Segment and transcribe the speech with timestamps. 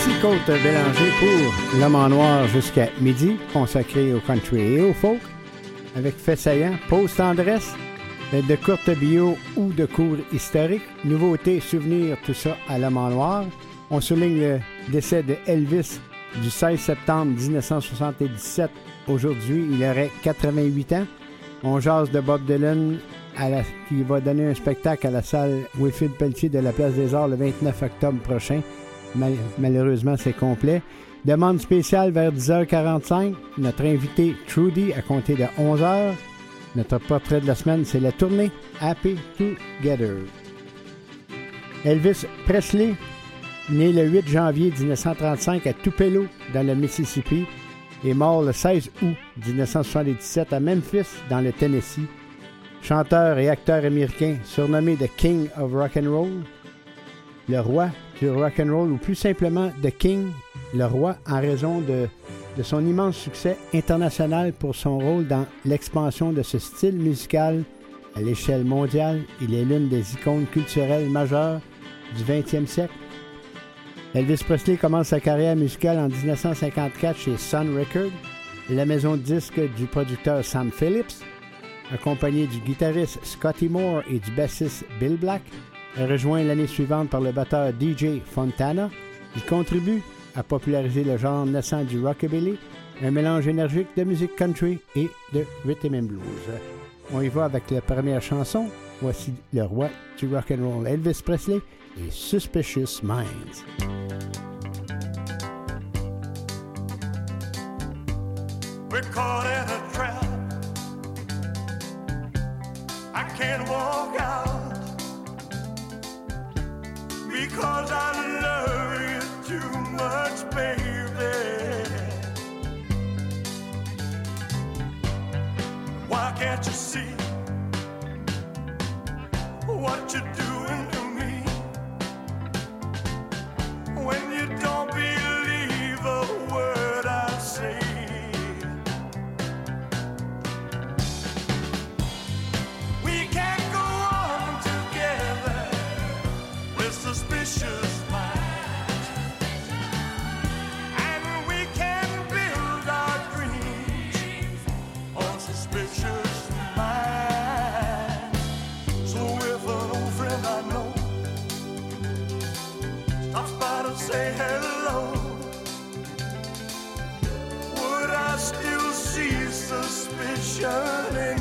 [0.00, 5.20] Ici Côte Bélanger pour L'homme en noir jusqu'à midi, consacré au country et au folk,
[5.94, 7.74] avec fait saillant, pause tendresse,
[8.32, 13.44] de courtes bio ou de cours historiques, nouveautés, souvenirs, tout ça à L'homme en noir.
[13.90, 14.60] On souligne le
[14.90, 16.00] décès de Elvis
[16.40, 18.70] du 16 septembre 1977.
[19.06, 21.06] Aujourd'hui, il aurait 88 ans.
[21.62, 22.96] On jase de Bob Dylan
[23.86, 27.28] qui va donner un spectacle à la salle Wilfrid Pelletier de la Place des Arts
[27.28, 28.62] le 29 octobre prochain
[29.58, 30.82] malheureusement, c'est complet.
[31.24, 33.34] Demande spéciale vers 10h45.
[33.58, 36.12] Notre invité Trudy à compter de 11h.
[36.76, 40.16] Notre portrait de la semaine, c'est la tournée Happy Together.
[41.84, 42.94] Elvis Presley,
[43.70, 47.44] né le 8 janvier 1935 à Tupelo, dans le Mississippi,
[48.04, 52.06] est mort le 16 août 1977 à Memphis, dans le Tennessee.
[52.82, 56.30] Chanteur et acteur américain, surnommé The King of Rock and Roll,
[57.48, 57.90] le roi
[58.20, 60.28] du rock and roll ou plus simplement The King,
[60.74, 62.06] le roi, en raison de,
[62.56, 67.64] de son immense succès international pour son rôle dans l'expansion de ce style musical
[68.14, 69.22] à l'échelle mondiale.
[69.40, 71.60] Il est l'une des icônes culturelles majeures
[72.16, 72.94] du 20e siècle.
[74.14, 78.10] Elvis Presley commence sa carrière musicale en 1954 chez Sun Records,
[78.68, 81.22] la maison de disques du producteur Sam Phillips,
[81.92, 85.42] accompagné du guitariste Scotty Moore et du bassiste Bill Black.
[85.98, 88.90] Rejoint l'année suivante par le batteur DJ Fontana.
[89.36, 90.02] Il contribue
[90.36, 92.58] à populariser le genre naissant du rockabilly,
[93.02, 96.20] un mélange énergique de musique country et de rhythm and blues.
[97.12, 98.68] On y va avec la première chanson.
[99.02, 101.60] Voici le roi du rock and roll, Elvis Presley
[101.98, 103.64] et Suspicious Minds.
[117.30, 120.80] Because I love you too much, baby.
[126.08, 127.12] Why can't you see
[129.66, 131.44] what you're doing to me
[134.04, 134.94] when you don't
[170.60, 171.39] shining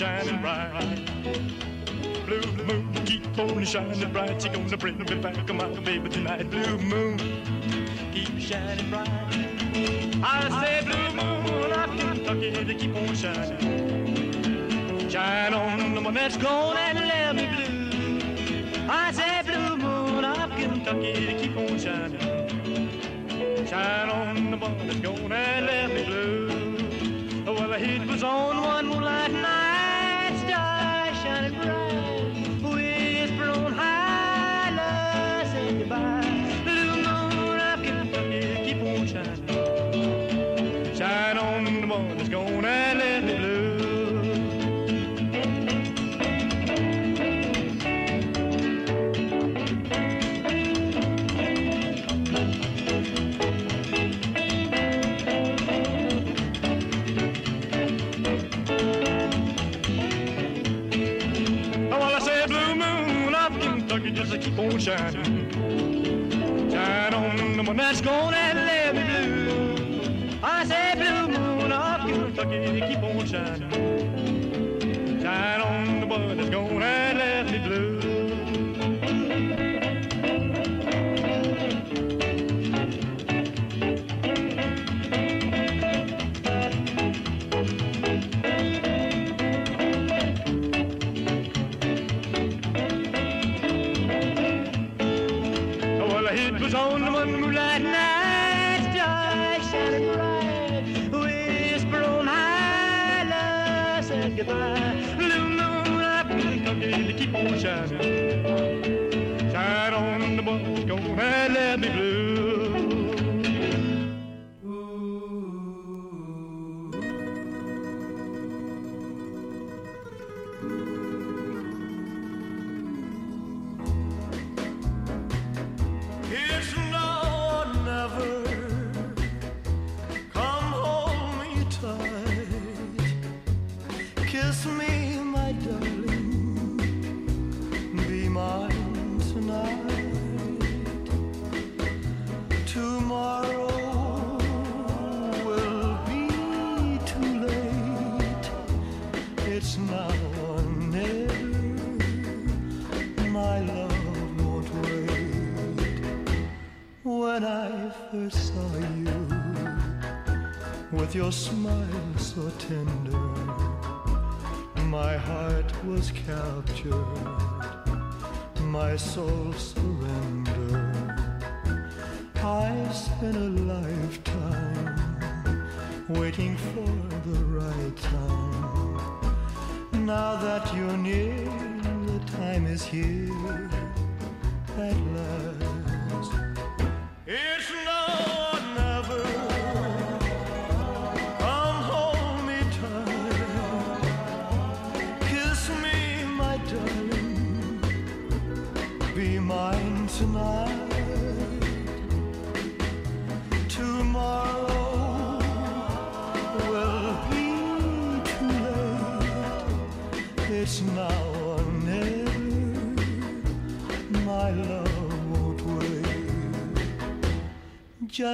[0.00, 0.98] shining bright.
[2.24, 4.42] Blue moon, keep on shining bright.
[4.42, 6.50] You're gonna bring me back, my baby, tonight.
[6.50, 7.18] Blue moon,
[8.10, 9.06] keep shining bright.
[10.24, 15.10] I say, blue moon, I'm Kentucky, to keep on shining.
[15.10, 16.79] Shine on, the one that's gone.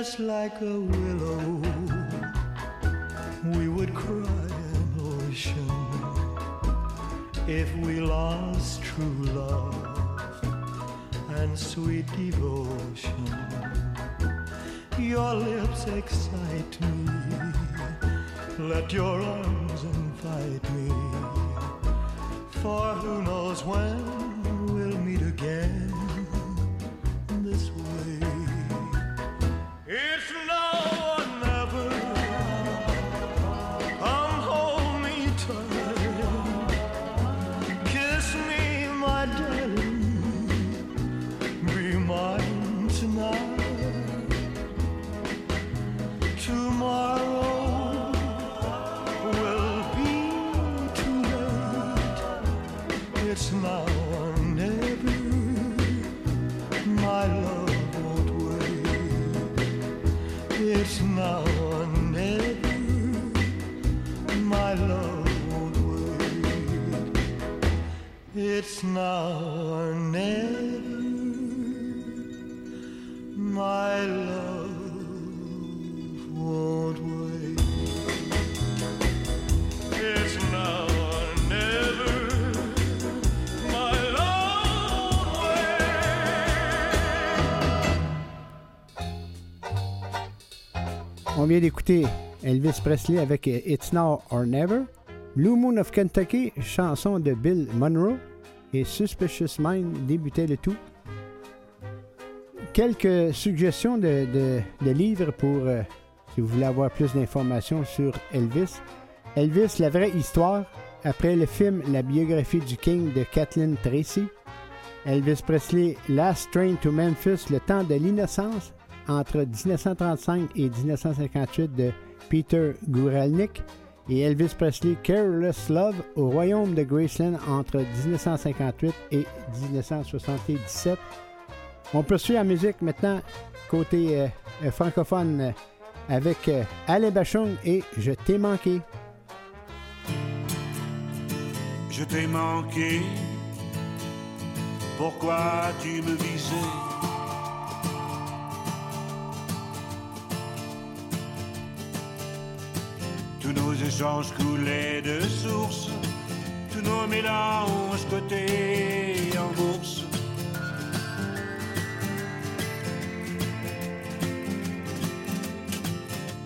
[0.07, 1.16] just like a willow.
[91.47, 92.05] On vient d'écouter
[92.43, 94.81] Elvis Presley avec It's Now or Never.
[95.37, 98.17] Blue Moon of Kentucky, chanson de Bill Monroe.
[98.75, 100.75] Et Suspicious Mind débutait le tout.
[102.73, 105.83] Quelques suggestions de, livres pour euh,
[106.35, 108.81] si vous voulez avoir plus d'informations sur Elvis.
[109.37, 110.65] Elvis, la vraie histoire,
[111.05, 114.25] après le film La biographie du King de Kathleen Tracy.
[115.05, 118.73] Elvis Presley, Last Train to Memphis, Le temps de l'innocence,
[119.09, 121.93] entre 1935 et 1958 de
[122.29, 123.63] Peter Guralnick
[124.09, 129.27] et Elvis Presley Careless Love au royaume de Graceland entre 1958 et
[129.73, 130.99] 1977.
[131.95, 133.21] On poursuit la musique maintenant
[133.69, 134.29] côté euh,
[134.65, 135.51] euh, francophone euh,
[136.09, 136.51] avec
[136.87, 138.81] Alain Bachung et Je t'ai manqué.
[141.91, 143.01] Je t'ai manqué,
[144.99, 146.96] pourquoi tu me visais?
[153.47, 155.89] Tous nos échanges coulaient de source,
[156.73, 160.03] tous nos mélanges cotés en bourse.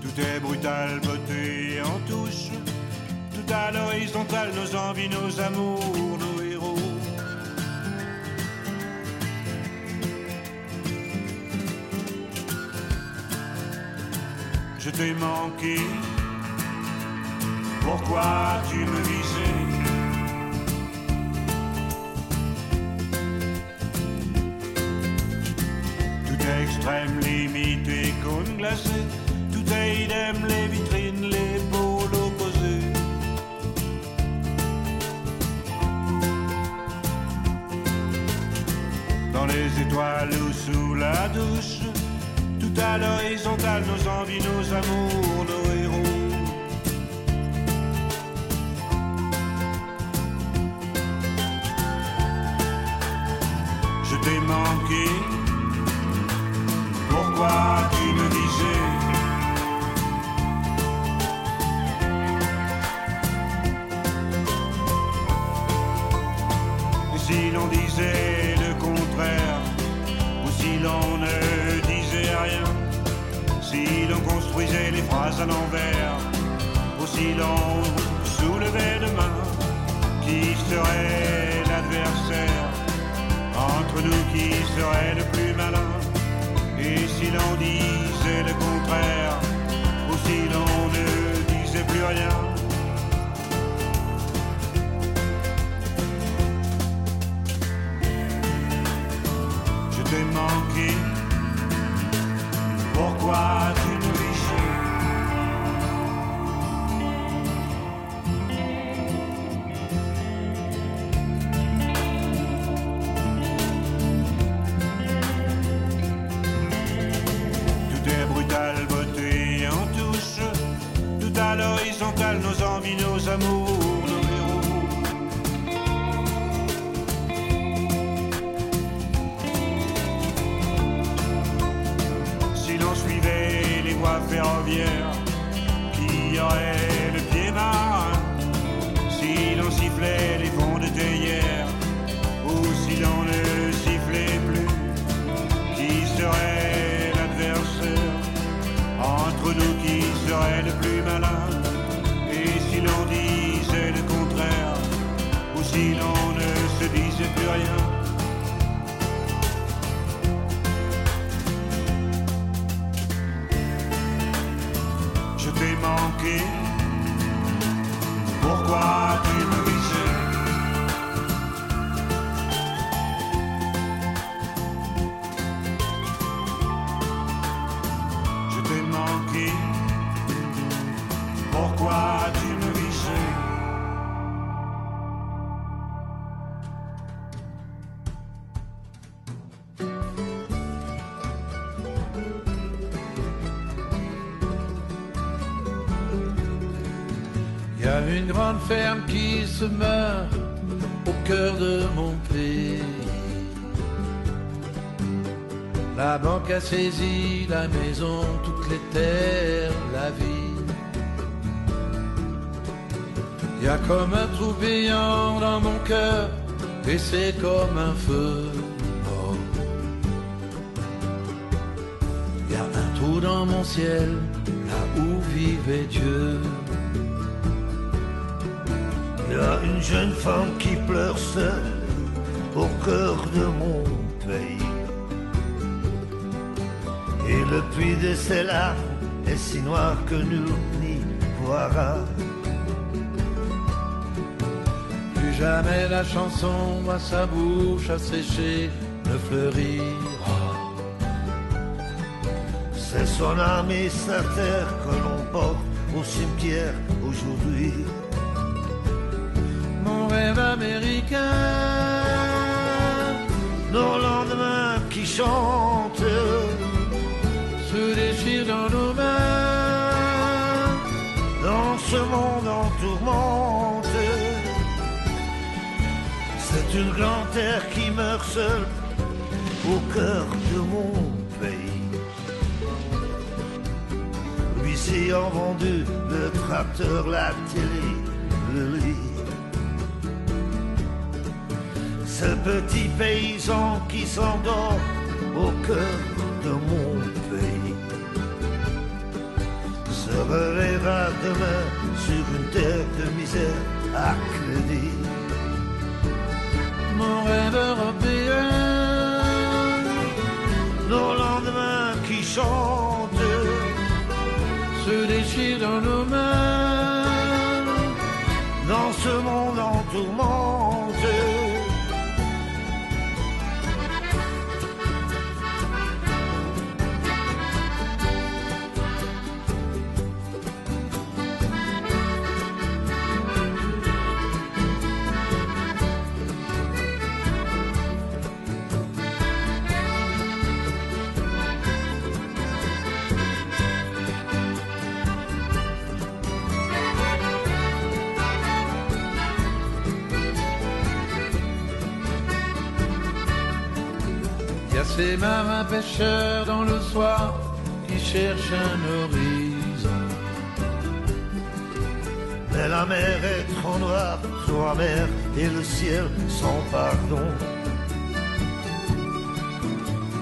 [0.02, 2.50] Tout est brutal, beauté en touche,
[3.32, 6.76] tout à l'horizontale, nos envies, nos amours, nos héros.
[14.78, 15.78] Je t'ai manqué
[17.80, 19.60] pourquoi tu me visais
[26.26, 28.50] Tout est extrême, limite et cône.
[29.52, 32.86] Tout est idem, les vitrines, les pôles opposés.
[39.32, 41.80] Dans les étoiles ou sous la douche,
[42.60, 46.29] tout à l'horizontale, nos envies, nos amours, nos héros.
[57.08, 58.82] Pourquoi tu me disais
[67.14, 69.60] Et si l'on disait le contraire,
[70.44, 72.64] ou si l'on ne disait rien,
[73.60, 76.16] si l'on construisait les phrases à l'envers,
[77.00, 77.82] ou si l'on
[78.24, 79.34] soulevait demain,
[80.22, 82.59] qui serait l'adversaire?
[83.60, 85.90] Entre nous qui serait le plus malin
[86.78, 89.38] Et si l'on disait le contraire
[90.10, 91.06] Ou si l'on ne
[91.52, 92.36] disait plus rien.
[99.92, 100.90] Je t'ai manqué.
[102.94, 103.89] Pourquoi tu
[206.52, 210.56] A saisi la maison, toutes les terres, la vie.
[213.62, 216.28] Y a comme un trou béant dans mon cœur,
[216.88, 218.50] et c'est comme un feu
[219.04, 219.36] mort.
[222.50, 224.10] Y a un trou dans mon ciel,
[224.66, 226.40] là où vivait Dieu.
[229.30, 231.69] Y a une jeune femme qui pleure seule
[238.10, 238.76] le puits de ses larmes
[239.26, 240.98] est si noir que nul n'y
[241.40, 241.96] voira.
[245.14, 248.70] Plus jamais la chanson à sa bouche asséchée
[249.06, 250.40] ne fleurira.
[252.74, 255.64] C'est son âme et sa terre que l'on porte
[255.96, 256.74] au cimetière
[257.08, 257.72] aujourd'hui.
[259.84, 261.32] Mon rêve américain,
[263.72, 265.79] Nos lendemains qui chantent,
[267.94, 269.90] dans nos mains.
[271.42, 273.86] dans ce monde en tourmente.
[276.38, 278.66] C'est une grande terre qui meurt seule
[279.66, 280.92] au cœur de mon
[281.40, 281.82] pays.
[284.62, 287.90] L'huissier ont vendu le tracteur, la télé,
[288.54, 288.78] le.
[292.06, 294.78] Ce petit paysan qui s'endort
[295.36, 295.98] au cœur
[296.44, 297.19] de mon pays
[300.10, 301.62] se réveillera demain
[302.04, 303.62] sur une terre de misère
[303.94, 304.98] à crédit.
[306.96, 308.48] Mon rêve européen,
[310.88, 313.28] Nos lendemains qui chantent,
[314.84, 316.60] se déchire dans nos mains.
[318.72, 320.59] dans ce monde en tourmente.
[355.00, 357.34] Ces marins pêcheurs dans le soir
[357.86, 360.02] qui cherchent un horizon.
[362.52, 365.08] Mais la mer est trop noire, trop amère,
[365.38, 367.28] et le ciel sans pardon.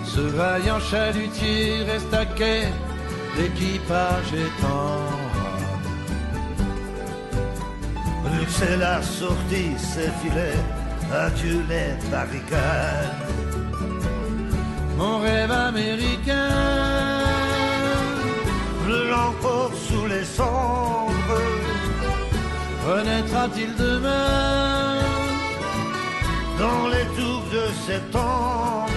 [0.04, 2.62] Ce vaillant chalutier reste à quai,
[3.36, 4.92] l'équipage est en
[5.34, 5.78] rade.
[8.56, 10.62] C'est la sortie, ses filets,
[11.24, 13.47] adieu les barricades.
[14.98, 16.48] Mon rêve américain,
[18.84, 21.42] Brûle encore sous les cendres,
[22.86, 24.98] renaîtra-t-il demain
[26.58, 28.88] dans les tours de septembre.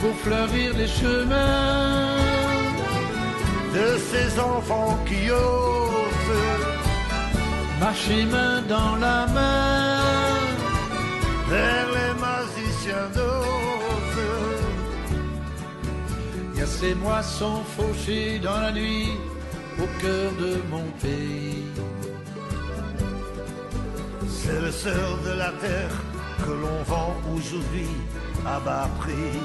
[0.00, 2.16] pour fleurir les chemins
[3.74, 5.90] de ces enfants qui osent
[7.78, 10.00] Marcher main dans la main,
[11.48, 13.39] vers les magiciens d'ose.
[16.80, 19.10] Ces moissons fauchées dans la nuit
[19.78, 21.62] au cœur de mon pays.
[24.26, 25.96] C'est le sœur de la terre
[26.42, 27.92] que l'on vend aujourd'hui
[28.46, 29.36] à bas prix.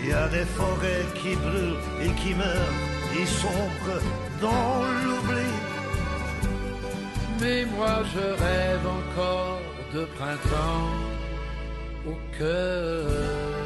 [0.00, 2.76] Il y a des forêts qui brûlent et qui meurent,
[3.12, 4.02] qui sombrent
[4.40, 5.52] dans l'oubli.
[7.40, 9.60] Mais moi je rêve encore
[9.94, 10.90] de printemps
[12.10, 13.65] au cœur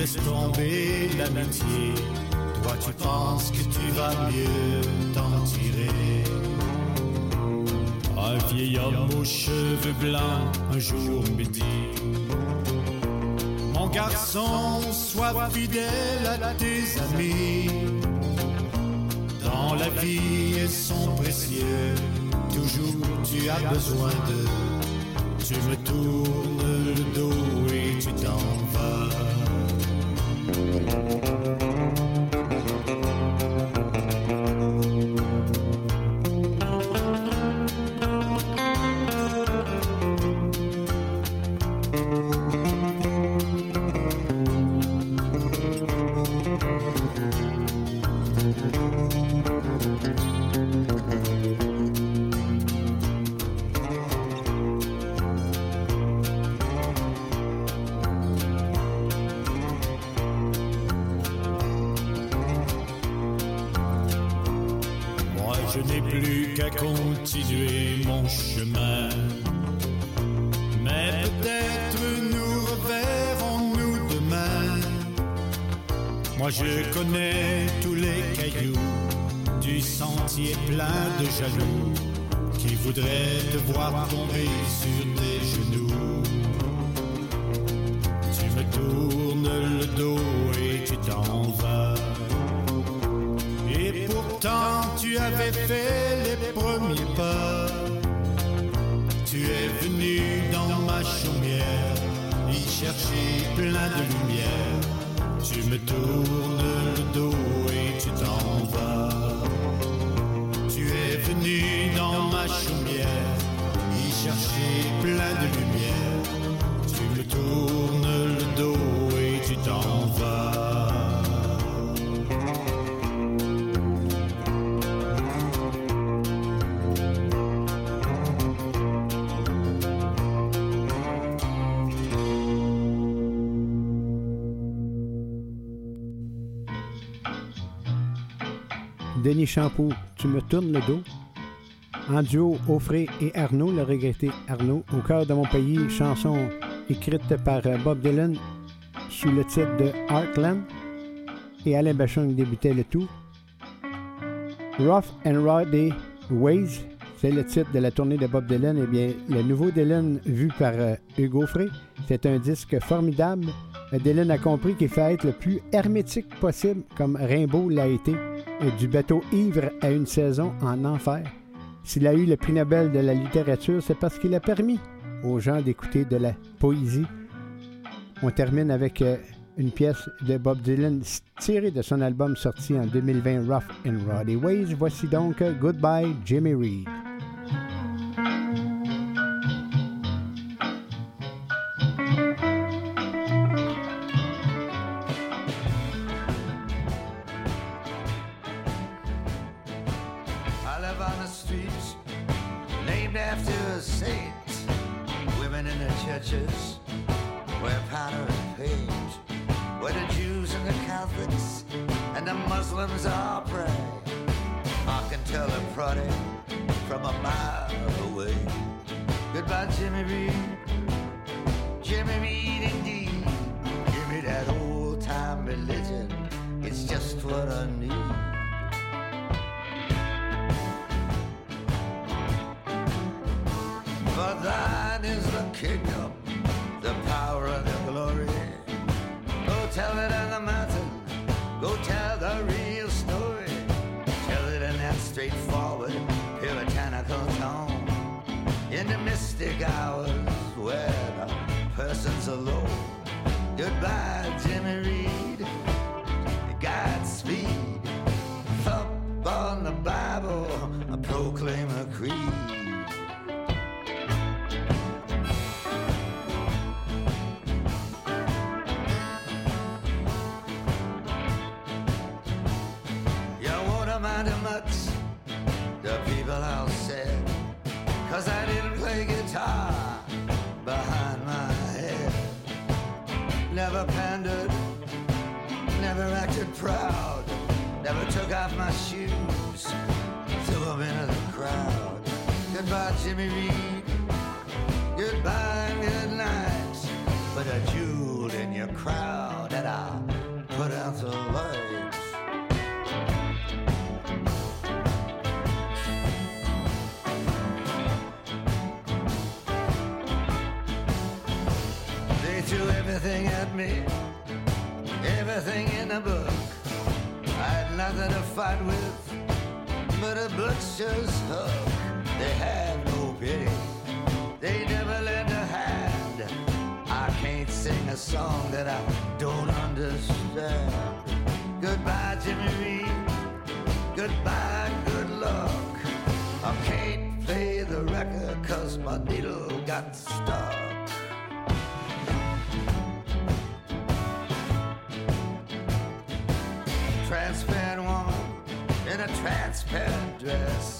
[0.00, 1.92] Tu laisses tomber l'amitié
[2.62, 4.80] Toi tu penses que tu vas mieux
[5.12, 6.24] t'en tirer
[8.16, 10.22] Un vieil homme aux cheveux blancs
[10.72, 11.62] un jour me dit
[13.74, 16.84] mon garçon, sois fidèle à tes
[17.14, 17.70] amis.
[19.42, 21.94] Dans la vie, ils sont précieux.
[22.52, 24.48] Toujours, tu as besoin d'eux.
[25.42, 28.36] Tu me tournes le dos et tu t'en
[28.72, 29.00] vas.
[30.52, 32.09] Thank you.
[139.30, 141.02] Denis Champoux, Tu me tournes le dos.
[142.12, 146.36] En duo, Offrey et Arnaud, le regretté Arnaud, Au cœur de mon pays, chanson
[146.88, 148.36] écrite par euh, Bob Dylan
[149.08, 150.62] sous le titre de Heartland.
[151.64, 153.08] Et Alain Bachung débutait le tout.
[154.80, 155.92] Rough and Rowdy
[156.32, 156.80] Ways,
[157.18, 158.80] c'est le titre de la tournée de Bob Dylan.
[158.82, 161.68] Eh bien, le nouveau Dylan vu par euh, Hugo Frey,
[162.08, 163.46] c'est un disque formidable.
[163.92, 168.12] Euh, Dylan a compris qu'il fallait être le plus hermétique possible, comme Rimbaud l'a été,
[168.60, 171.22] et du bateau ivre à une saison en enfer.
[171.82, 174.78] S'il a eu le prix Nobel de la littérature, c'est parce qu'il a permis
[175.24, 177.06] aux gens d'écouter de la poésie.
[178.22, 179.16] On termine avec euh,
[179.56, 181.02] une pièce de Bob Dylan
[181.38, 184.74] tirée de son album sorti en 2020, Rough and Roddy Ways.
[184.74, 187.09] Voici donc euh, Goodbye Jimmy Reed.
[227.30, 227.92] What I need.
[234.14, 236.12] For thine is the kingdom,
[236.80, 238.26] the power and the glory.
[239.46, 240.90] Go tell it on the mountain,
[241.60, 243.46] go tell the real story.
[244.26, 245.94] Tell it in that straightforward,
[246.40, 247.86] puritanical tone.
[248.72, 250.10] In the mystic hours
[250.56, 251.32] where the
[251.76, 252.68] person's alone.
[253.56, 255.29] Goodbye, Jimmy Reed.
[280.64, 282.12] Behind my head.
[283.52, 284.52] Never pandered,
[285.80, 287.24] never acted proud.
[287.82, 289.62] Never took off my shoes,
[292.70, 293.82] Goodbye, Jimmy Reed.
[294.96, 296.76] Goodbye and good night.
[297.34, 300.04] Put a jewel in your crowd and I'll
[300.50, 301.98] put out the lights.
[312.22, 313.82] They threw everything at me,
[315.18, 316.30] everything in the book.
[317.26, 319.10] I had nothing to fight with
[320.00, 321.79] but a butcher's hook.
[322.20, 323.48] They have no pity,
[324.40, 326.24] they never lend a hand.
[326.86, 328.82] I can't sing a song that I
[329.16, 330.74] don't understand.
[331.62, 332.92] Goodbye, Jimmy Reed.
[333.96, 335.76] Goodbye, good luck.
[336.44, 340.54] I can't play the record cause my needle got stuck.
[347.08, 348.14] transparent woman
[348.92, 350.79] in a transparent dress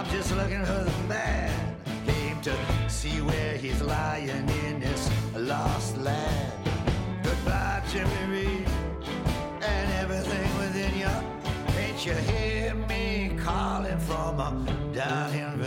[0.00, 1.76] I'm just looking for the man.
[2.06, 2.56] Came to
[2.88, 6.54] see where he's lying in this lost land.
[7.22, 8.68] Goodbye, Jimmy Reed,
[9.60, 11.14] and everything within you.
[11.74, 15.59] Can't you hear me calling from down in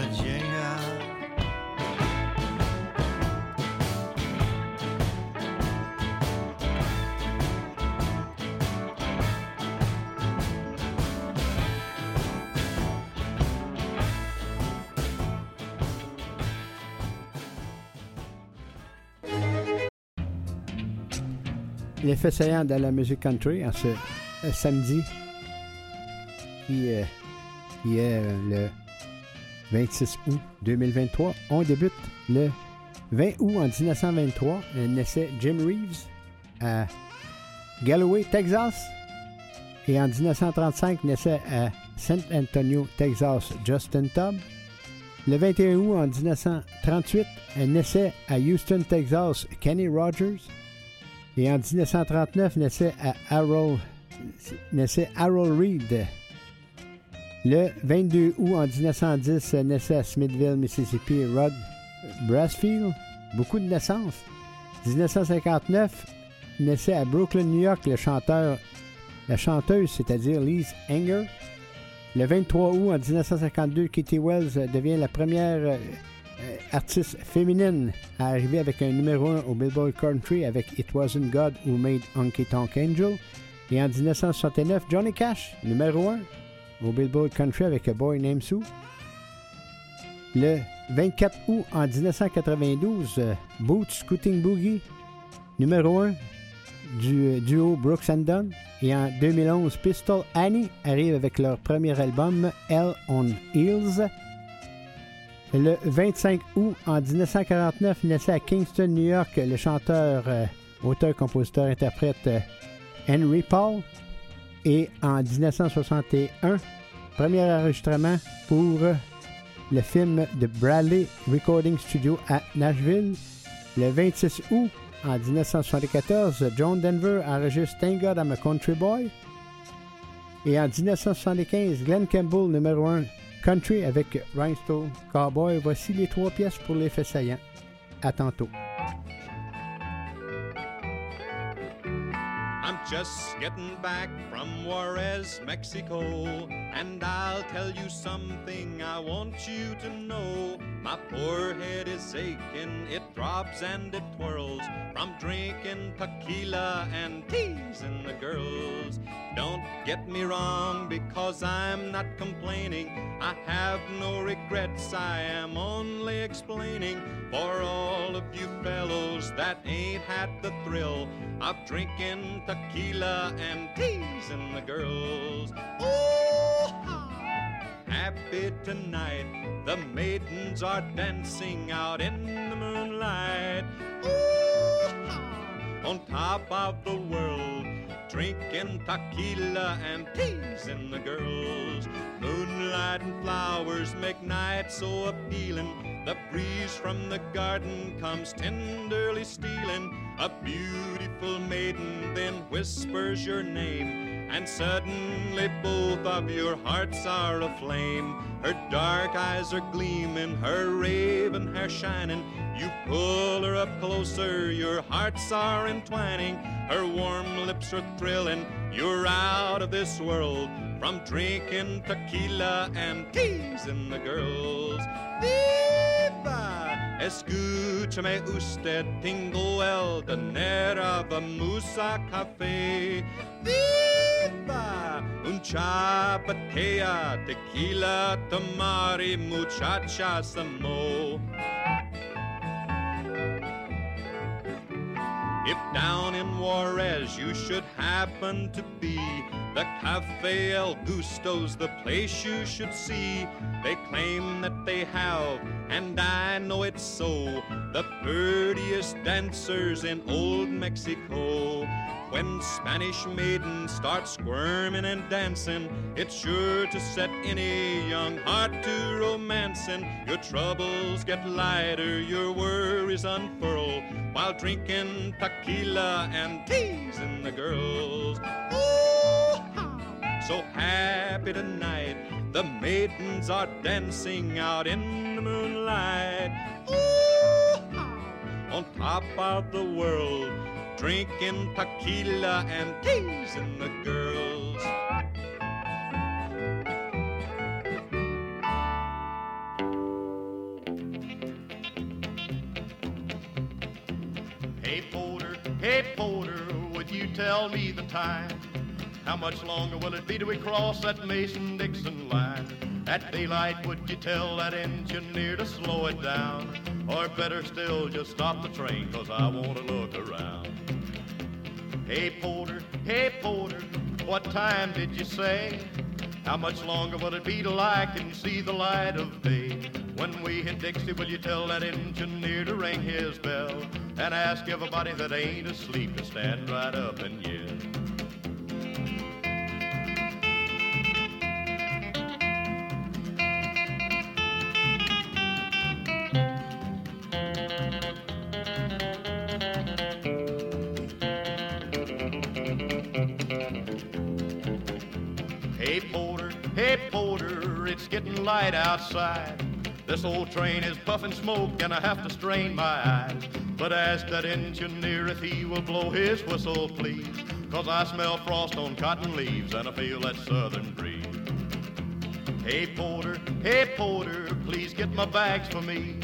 [22.03, 25.01] L'effet saillant de la musique country en ce euh, samedi
[26.67, 27.03] qui, euh,
[27.85, 28.69] est euh,
[29.71, 31.33] le 26 août 2023.
[31.49, 31.93] On débute
[32.29, 32.51] le
[33.13, 34.61] 20 août en 1923.
[34.89, 36.07] Naissait Jim Reeves
[36.59, 36.87] à
[37.83, 38.75] Galloway, Texas.
[39.87, 44.35] Et en 1935, naissait à San Antonio, Texas, Justin Tubb.
[45.25, 47.25] Le 21 août en 1938,
[47.67, 50.39] naissait à Houston, Texas, Kenny Rogers.
[51.37, 52.93] Et en 1939, naissait
[53.29, 53.79] Harold,
[55.59, 56.05] Reed.
[57.45, 61.53] Le 22 août en 1910, naissait à Smithville, Mississippi, Rod
[62.27, 62.93] Brasfield.
[63.35, 64.23] Beaucoup de naissances.
[64.85, 66.05] 1959,
[66.59, 71.25] naissait à Brooklyn, New York, la chanteuse, c'est-à-dire Lise Anger.
[72.15, 75.77] Le 23 août en 1952, Kitty Wells devient la première euh,
[76.71, 81.53] artiste féminine à arriver avec un numéro 1 au Billboard Country avec It Wasn't God
[81.65, 83.17] Who Made Honky Tonk Angel.
[83.71, 86.19] Et en 1969, Johnny Cash, numéro 1
[86.85, 88.59] au Billboard Country avec A Boy Named Sue.
[90.35, 90.59] Le
[90.91, 94.81] 24 août en 1992, euh, Boots Scooting Boogie,
[95.59, 96.13] numéro 1
[96.99, 98.49] du euh, duo Brooks and Dunn.
[98.81, 104.09] Et en 2011, Pistol Annie arrive avec leur premier album, Hell on Heels.
[105.53, 110.45] Le 25 août en 1949, naissait à Kingston, New York, le chanteur, euh,
[110.83, 112.39] auteur, compositeur, interprète euh,
[113.07, 113.81] Henry Paul.
[114.65, 116.57] Et en 1961,
[117.15, 118.93] premier enregistrement pour euh,
[119.71, 123.13] le film de Bradley Recording Studio à Nashville.
[123.77, 124.71] Le 26 août
[125.05, 129.11] en 1974, John Denver enregistre Thank God I'm a Country Boy.
[130.47, 133.03] Et en 1975, Glenn Campbell, numéro 1
[133.43, 135.59] Country avec Rhinestone Cowboy.
[135.59, 137.37] Voici les trois pièces pour l'effet saillant.
[138.01, 138.49] À tantôt.
[142.65, 149.75] I'm just getting back from Juarez, Mexico, and I'll tell you something I want you
[149.81, 150.57] to know.
[150.81, 154.61] My poor head is aching, it throbs and it twirls
[154.93, 158.99] from drinking tequila and teasing the girls.
[159.35, 162.89] Don't get me wrong, because I'm not complaining.
[163.21, 170.03] I have no regrets, I am only explaining for all of you fellows that ain't
[170.03, 171.07] had the thrill
[171.41, 175.51] of drinking tequila and teasing the girls.
[175.79, 176.62] Oh,
[177.87, 183.65] happy tonight, the maidens are dancing out in the moonlight.
[185.85, 187.65] On top of the world,
[188.09, 191.87] drinking tequila and teasing the girls.
[192.19, 196.03] Moonlight and flowers make night so appealing.
[196.05, 199.95] The breeze from the garden comes tenderly stealing.
[200.19, 208.15] A beautiful maiden then whispers your name, and suddenly both of your hearts are aflame.
[208.41, 212.23] Her dark eyes are gleaming, her raven hair shining.
[212.57, 216.35] You pull her up closer, your hearts are entwining.
[216.67, 218.43] Her warm lips are thrilling,
[218.73, 224.81] you're out of this world from drinking tequila and teasing the girls.
[225.21, 226.97] Viva!
[226.99, 233.05] Escúchame usted, tengo el dinero, vamos a café.
[233.43, 233.82] Viva!
[235.25, 241.19] Un chapatea, tequila, tamari, muchacha, samo.
[245.45, 248.97] If down in Juarez you should happen to be,
[249.53, 253.27] the Cafe El Gusto's the place you should see.
[253.61, 260.49] They claim that they have, and I know it's so, the prettiest dancers in old
[260.49, 261.67] Mexico.
[262.13, 268.97] When Spanish maidens start squirming and dancing, it's sure to set any young heart to
[268.99, 269.83] romancing.
[270.07, 273.81] Your troubles get lighter, your worries unfurl,
[274.13, 278.19] while drinking tequila and teasing the girls.
[278.19, 279.41] Ooh,
[280.27, 281.97] so happy tonight,
[282.31, 286.31] the maidens are dancing out in the moonlight.
[286.69, 294.61] Ooh, on top of the world drinking tequila and teasing the girls.
[304.61, 308.39] Hey Porter, hey Porter, would you tell me the time?
[309.05, 312.83] How much longer will it be till we cross that Mason-Dixon line?
[312.87, 316.49] At daylight, would you tell that engineer to slow it down?
[316.89, 320.49] Or better still, just stop the train, cause I wanna look around.
[321.93, 323.61] Hey Porter, hey Porter,
[324.07, 325.59] what time did you say?
[326.25, 329.69] How much longer will it be till I can see the light of day?
[329.97, 333.61] When we hit Dixie, will you tell that engineer to ring his bell
[333.99, 337.62] and ask everybody that ain't asleep to stand right up and yell?
[357.93, 359.39] Getting light outside.
[359.85, 363.21] This old train is puffing smoke and I have to strain my eyes.
[363.55, 367.05] But ask that engineer if he will blow his whistle, please.
[367.51, 371.05] Cause I smell frost on cotton leaves and I feel that southern breeze.
[372.43, 375.99] Hey Porter, hey Porter, please get my bags for me.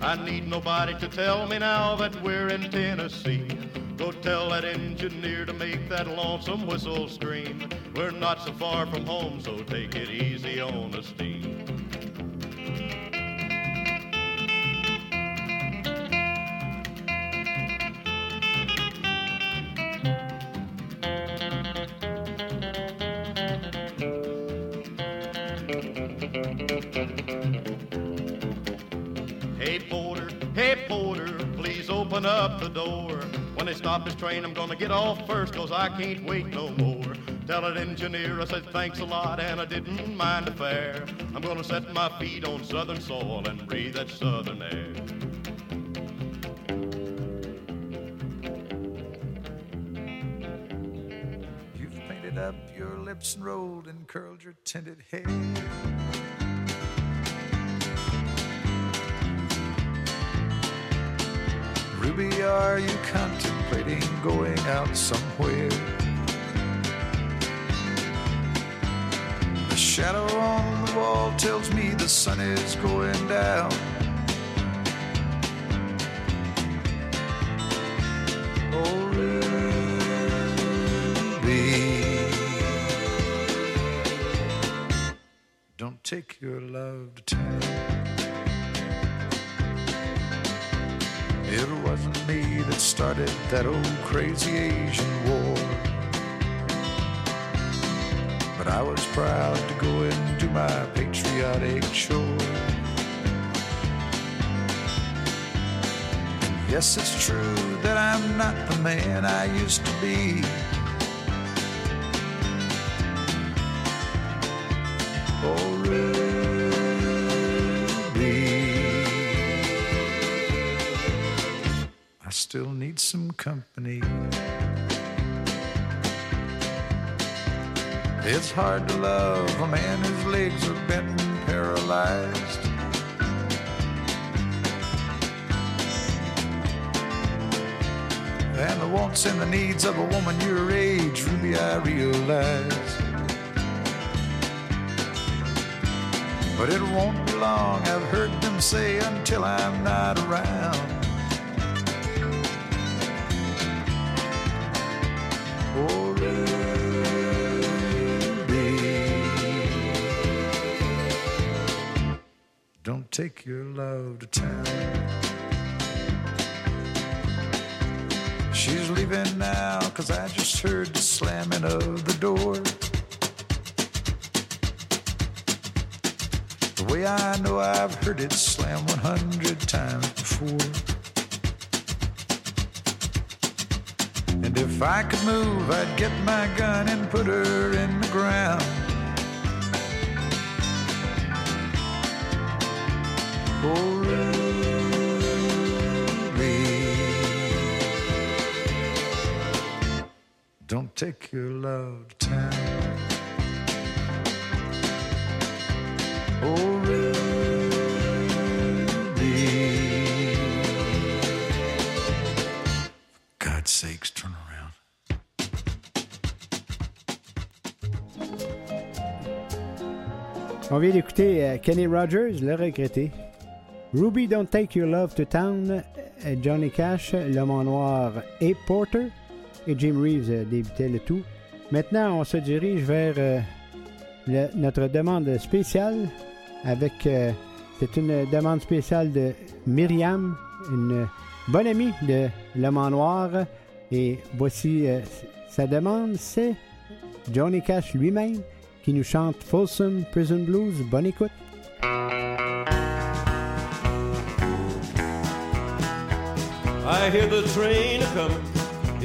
[0.00, 3.46] I need nobody to tell me now that we're in Tennessee.
[3.96, 7.68] Go tell that engineer to make that lonesome whistle scream.
[7.94, 11.64] We're not so far from home, so take it easy on the steam.
[29.56, 33.20] Hey Porter, hey Porter, please open up the door.
[33.54, 36.70] When they stop this train, I'm gonna get off first, cause I can't wait no
[36.70, 37.14] more.
[37.46, 41.04] Tell that engineer I said thanks a lot and I didn't mind the fare.
[41.34, 44.92] I'm gonna set my feet on southern soil and breathe that southern air.
[51.78, 56.23] You've painted up your lips and rolled and curled your tinted hair.
[62.16, 65.68] Ruby, are you contemplating going out somewhere?
[69.68, 73.72] The shadow on the wall tells me the sun is going down.
[78.72, 79.10] Oh,
[81.42, 81.58] Ruby,
[85.76, 87.73] don't take your love to town.
[92.26, 95.54] Me that started that old crazy Asian war.
[98.56, 102.18] But I was proud to go and do my patriotic chore.
[106.42, 110.42] And yes, it's true that I'm not the man I used to be.
[115.46, 116.23] Oh, Ruby,
[122.54, 124.00] still need some company.
[128.22, 132.60] It's hard to love a man whose legs are bent and paralyzed.
[138.56, 142.90] And the wants and the needs of a woman your age, Ruby, I realize.
[146.56, 151.03] But it won't be long, I've heard them say, until I'm not around.
[163.14, 164.64] Take your love to town.
[168.52, 172.54] She's leaving now, cause I just heard the slamming of the door.
[176.74, 180.68] The way I know I've heard it slam 100 times before.
[184.42, 188.73] And if I could move, I'd get my gun and put her in the ground.
[200.94, 202.50] Take your love to.
[206.42, 206.74] Oh,
[213.66, 214.72] sakes, turn around.
[220.70, 223.10] On vient d'écouter euh, Kenny Rogers, le regretté.
[223.94, 229.10] Ruby Don't Take Your Love to Town, euh, Johnny Cash, L'homme en noir et Porter.
[229.66, 231.22] Et Jim Reeves euh, débutait le tout.
[231.70, 233.40] Maintenant, on se dirige vers euh,
[234.54, 236.08] notre demande spéciale
[236.64, 237.06] avec.
[237.06, 237.30] euh,
[237.80, 239.32] c'est une demande spéciale de
[239.66, 240.36] Myriam,
[240.70, 241.08] une
[241.48, 243.30] bonne amie de L'homme en noir.
[243.90, 244.86] Et voici
[245.48, 246.54] sa demande c'est
[247.32, 248.40] Johnny Cash lui-même
[248.84, 250.82] qui nous chante Folsom Prison Blues.
[250.88, 251.32] Bonne écoute.
[256.86, 258.53] I hear the train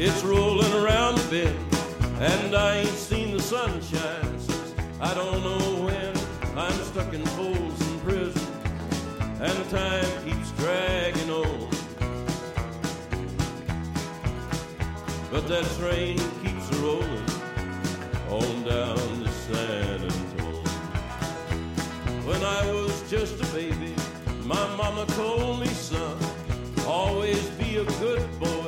[0.01, 1.75] it's rolling around the bend,
[2.21, 6.13] and I ain't seen the sunshine since I don't know when.
[6.57, 8.47] I'm stuck in Folsom Prison,
[9.41, 11.69] and time keeps dragging on.
[15.29, 17.29] But that train keeps rolling
[18.29, 20.63] on down to San Antonio.
[22.25, 23.93] When I was just a baby,
[24.45, 26.17] my mama told me, son,
[26.87, 28.58] always be a good boy,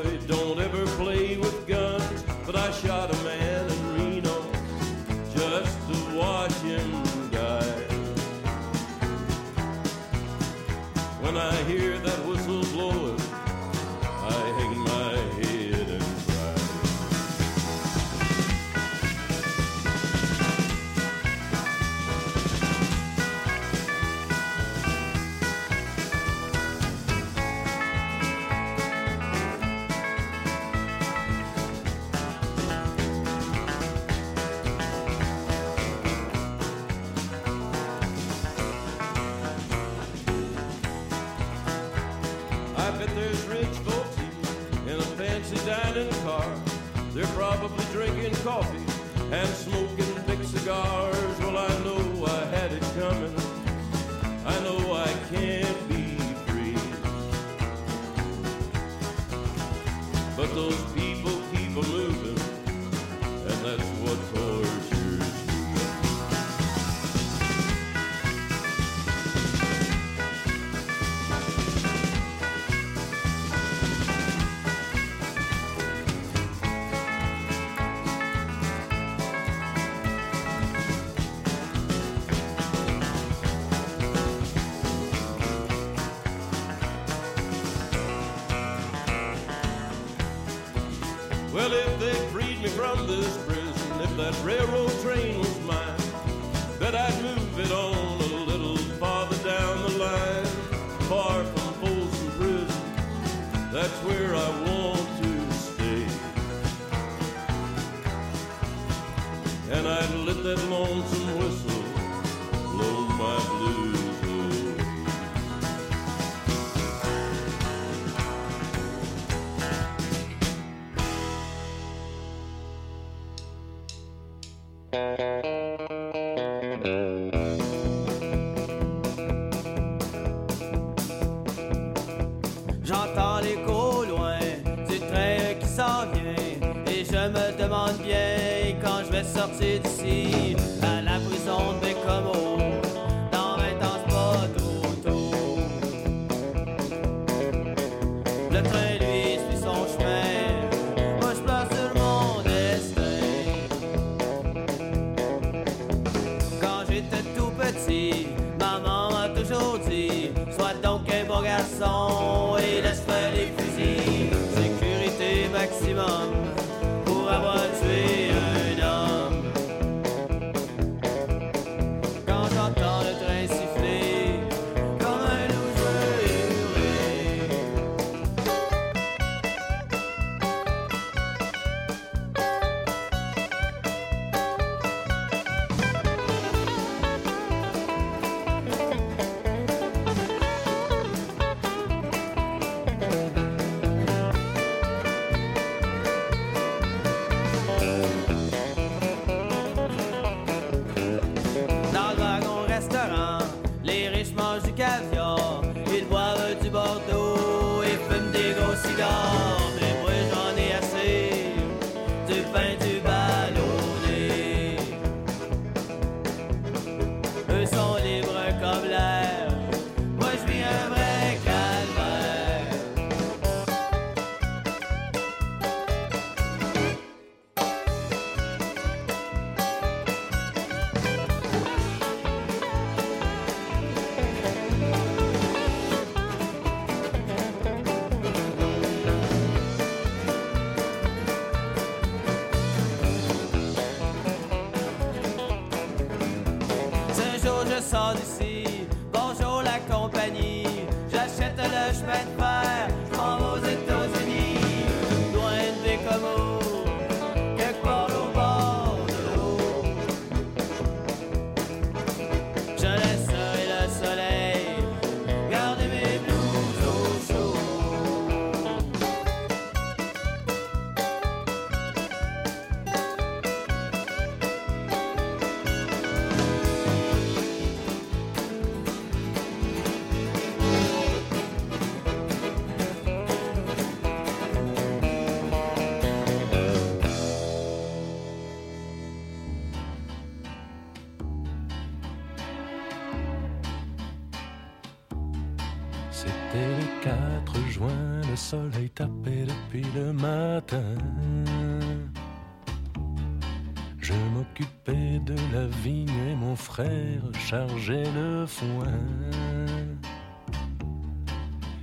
[307.51, 308.97] chargeait le foin.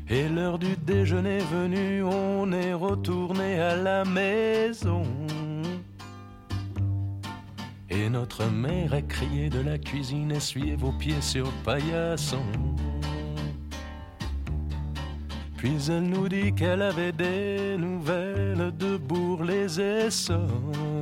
[0.08, 5.02] Et l'heure du déjeuner venue, on est retourné à la maison.
[7.90, 12.46] Et notre mère a crié de la cuisine, essuyez vos pieds sur le paillasson.
[15.58, 20.97] Puis elle nous dit qu'elle avait des nouvelles de Bourg-les-Essonnes.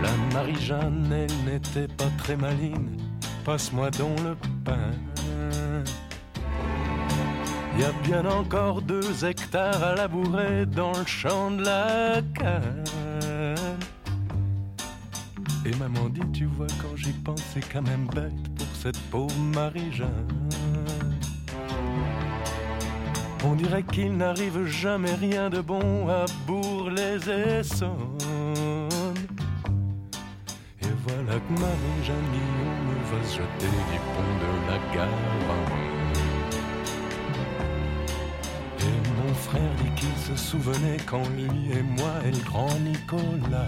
[0.00, 2.96] La Marie-Jeanne, elle n'était pas très maline.
[3.44, 4.92] Passe-moi donc le pain.
[7.76, 12.84] Y a bien encore deux hectares à labourer dans le champ de la canne.
[15.64, 19.36] Et maman dit, tu vois, quand j'y pense, c'est quand même bête pour cette pauvre
[19.54, 20.48] Marie-Jeanne.
[23.44, 28.18] On dirait qu'il n'arrive jamais rien de bon à Bourg-les-Essonnes.
[30.82, 35.78] Et voilà que Marie-Jeanne Guillaume va se jeter du pont de la Garonne.
[38.80, 43.66] Et mon frère dit qu'il se souvenait quand lui et moi et le grand Nicolas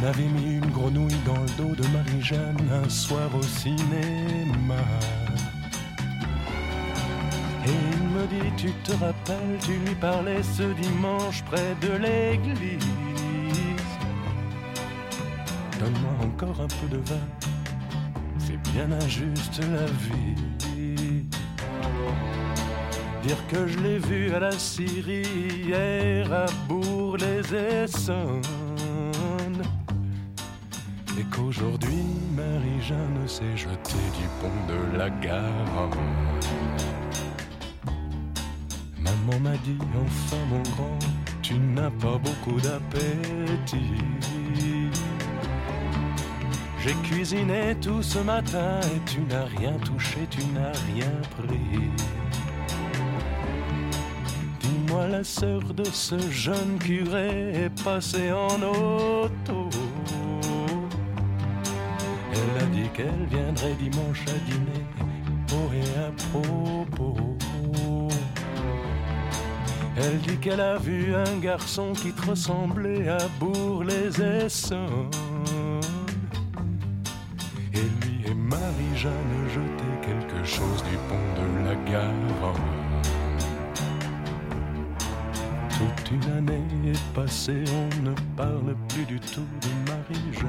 [0.00, 4.76] on avait mis une grenouille dans le dos de Marie-Jeanne un soir au cinéma.
[8.56, 12.78] Tu te rappelles, tu lui parlais ce dimanche près de l'église.
[15.78, 17.26] Donne-moi encore un peu de vin,
[18.38, 20.34] c'est bien injuste la vie.
[23.22, 25.22] Dire que je l'ai vu à la Syrie
[25.66, 28.42] hier à Bourg-les-Essonnes.
[31.18, 32.04] Et qu'aujourd'hui,
[32.36, 36.87] Marie-Jeanne s'est jetée du pont de la Garonne.
[39.28, 40.98] Maman m'a dit, enfin mon grand,
[41.42, 43.76] tu n'as pas beaucoup d'appétit.
[46.80, 51.90] J'ai cuisiné tout ce matin et tu n'as rien touché, tu n'as rien pris.
[54.60, 59.68] Dis-moi, la sœur de ce jeune curé est passée en auto.
[62.32, 64.86] Elle a dit qu'elle viendrait dimanche à dîner,
[65.48, 67.36] pour et à propos.
[70.00, 75.10] Elle dit qu'elle a vu un garçon qui te ressemblait à Bourg-les-Essonnes.
[77.74, 82.54] Et lui et Marie-Jeanne jetaient quelque chose du pont de la Garonne.
[85.70, 90.46] Toute une année est passée, on ne parle plus du tout de Marie-Jeanne.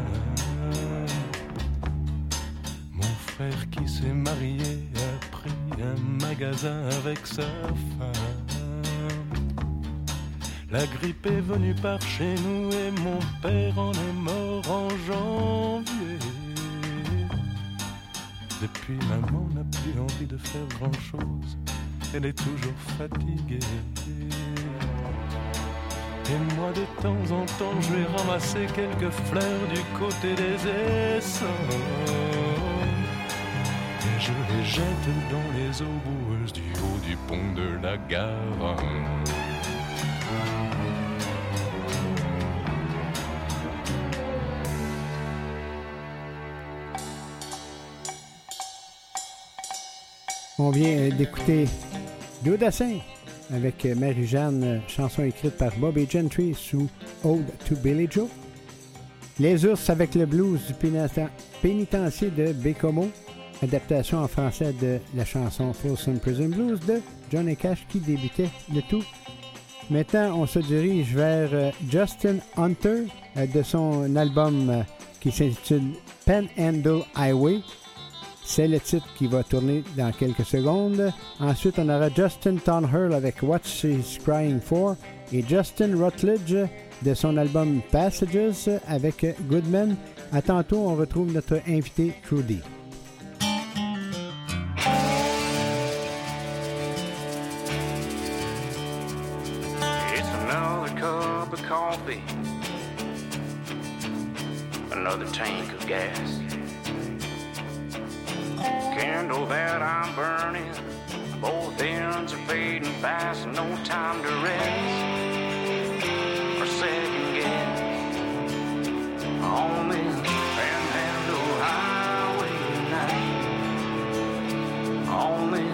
[2.93, 8.38] Mon frère qui s'est marié a pris un magasin avec sa femme.
[10.71, 16.19] La grippe est venue par chez nous et mon père en est mort en janvier.
[18.61, 21.57] Depuis, maman n'a plus envie de faire grand chose.
[22.13, 23.59] Elle est toujours fatiguée.
[26.27, 31.49] Et moi, de temps en temps, je vais ramasser quelques fleurs du côté des Essonnes.
[34.03, 39.48] Et je les jette dans les eaux boueuses du haut du pont de la Garonne.
[50.61, 51.67] On vient d'écouter
[52.43, 52.97] Dodassin
[53.53, 56.89] avec Marie-Jeanne, chanson écrite par Bobby Gentry sous
[57.23, 58.27] Ode to Billy Joe.
[59.39, 61.29] Les ours avec le blues du péniten-
[61.61, 63.09] pénitencier de Bécomo,
[63.63, 67.01] adaptation en français de la chanson Folsom Prison Blues de
[67.31, 69.03] Johnny Cash qui débutait le tout.
[69.89, 73.05] Maintenant, on se dirige vers euh, Justin Hunter
[73.37, 74.83] euh, de son album euh,
[75.19, 75.93] qui s'intitule
[76.25, 77.61] Panhandle Highway.
[78.51, 81.13] C'est le titre qui va tourner dans quelques secondes.
[81.39, 84.95] Ensuite, on aura Justin Tonhurl avec What She's Crying For
[85.31, 86.55] et Justin Rutledge
[87.03, 89.95] de son album Passages avec Goodman.
[90.31, 92.59] À tantôt, on retrouve notre invité Trudy.
[104.91, 106.48] Another tank of gas.
[108.61, 110.71] candle that I'm burning.
[111.41, 115.09] Both ends are fading fast, no time to rest
[116.59, 118.17] or second guess
[119.43, 120.15] on this
[120.55, 122.57] Panhandle Highway
[122.91, 123.47] night,
[125.07, 125.68] On this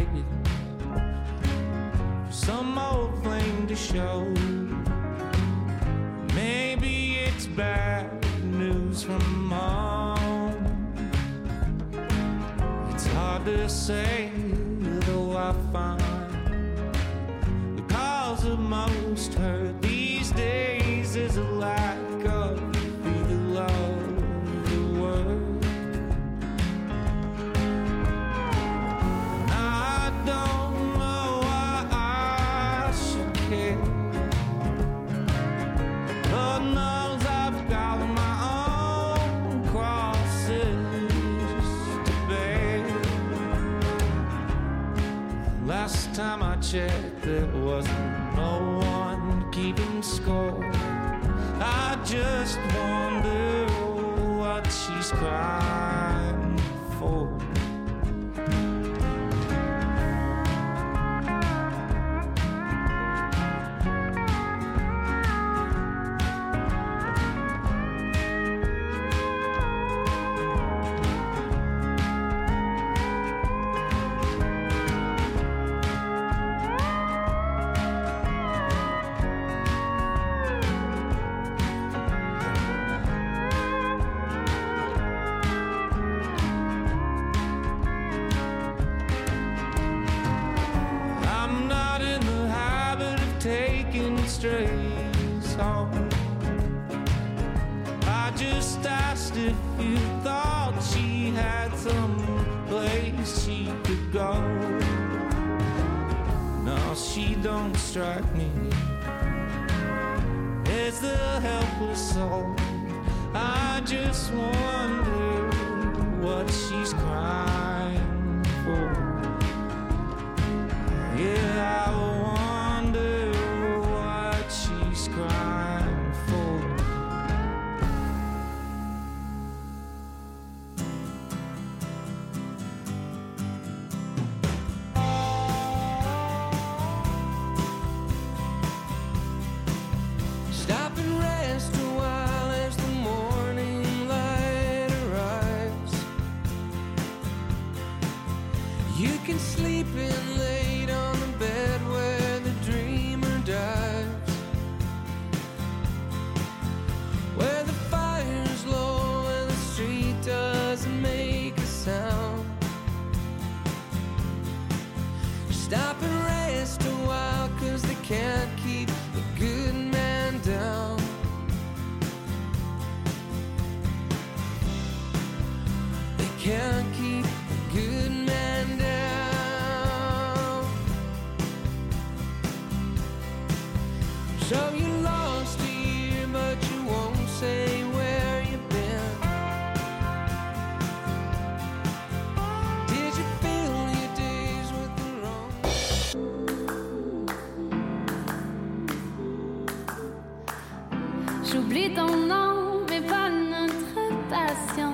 [0.00, 0.24] waiting
[2.26, 4.24] for some old flame to show.
[6.34, 8.06] Maybe it's bad
[8.44, 10.56] news from mom.
[12.90, 14.29] It's hard to say.
[201.70, 204.89] J'oublie ton nom, mais pas notre passion.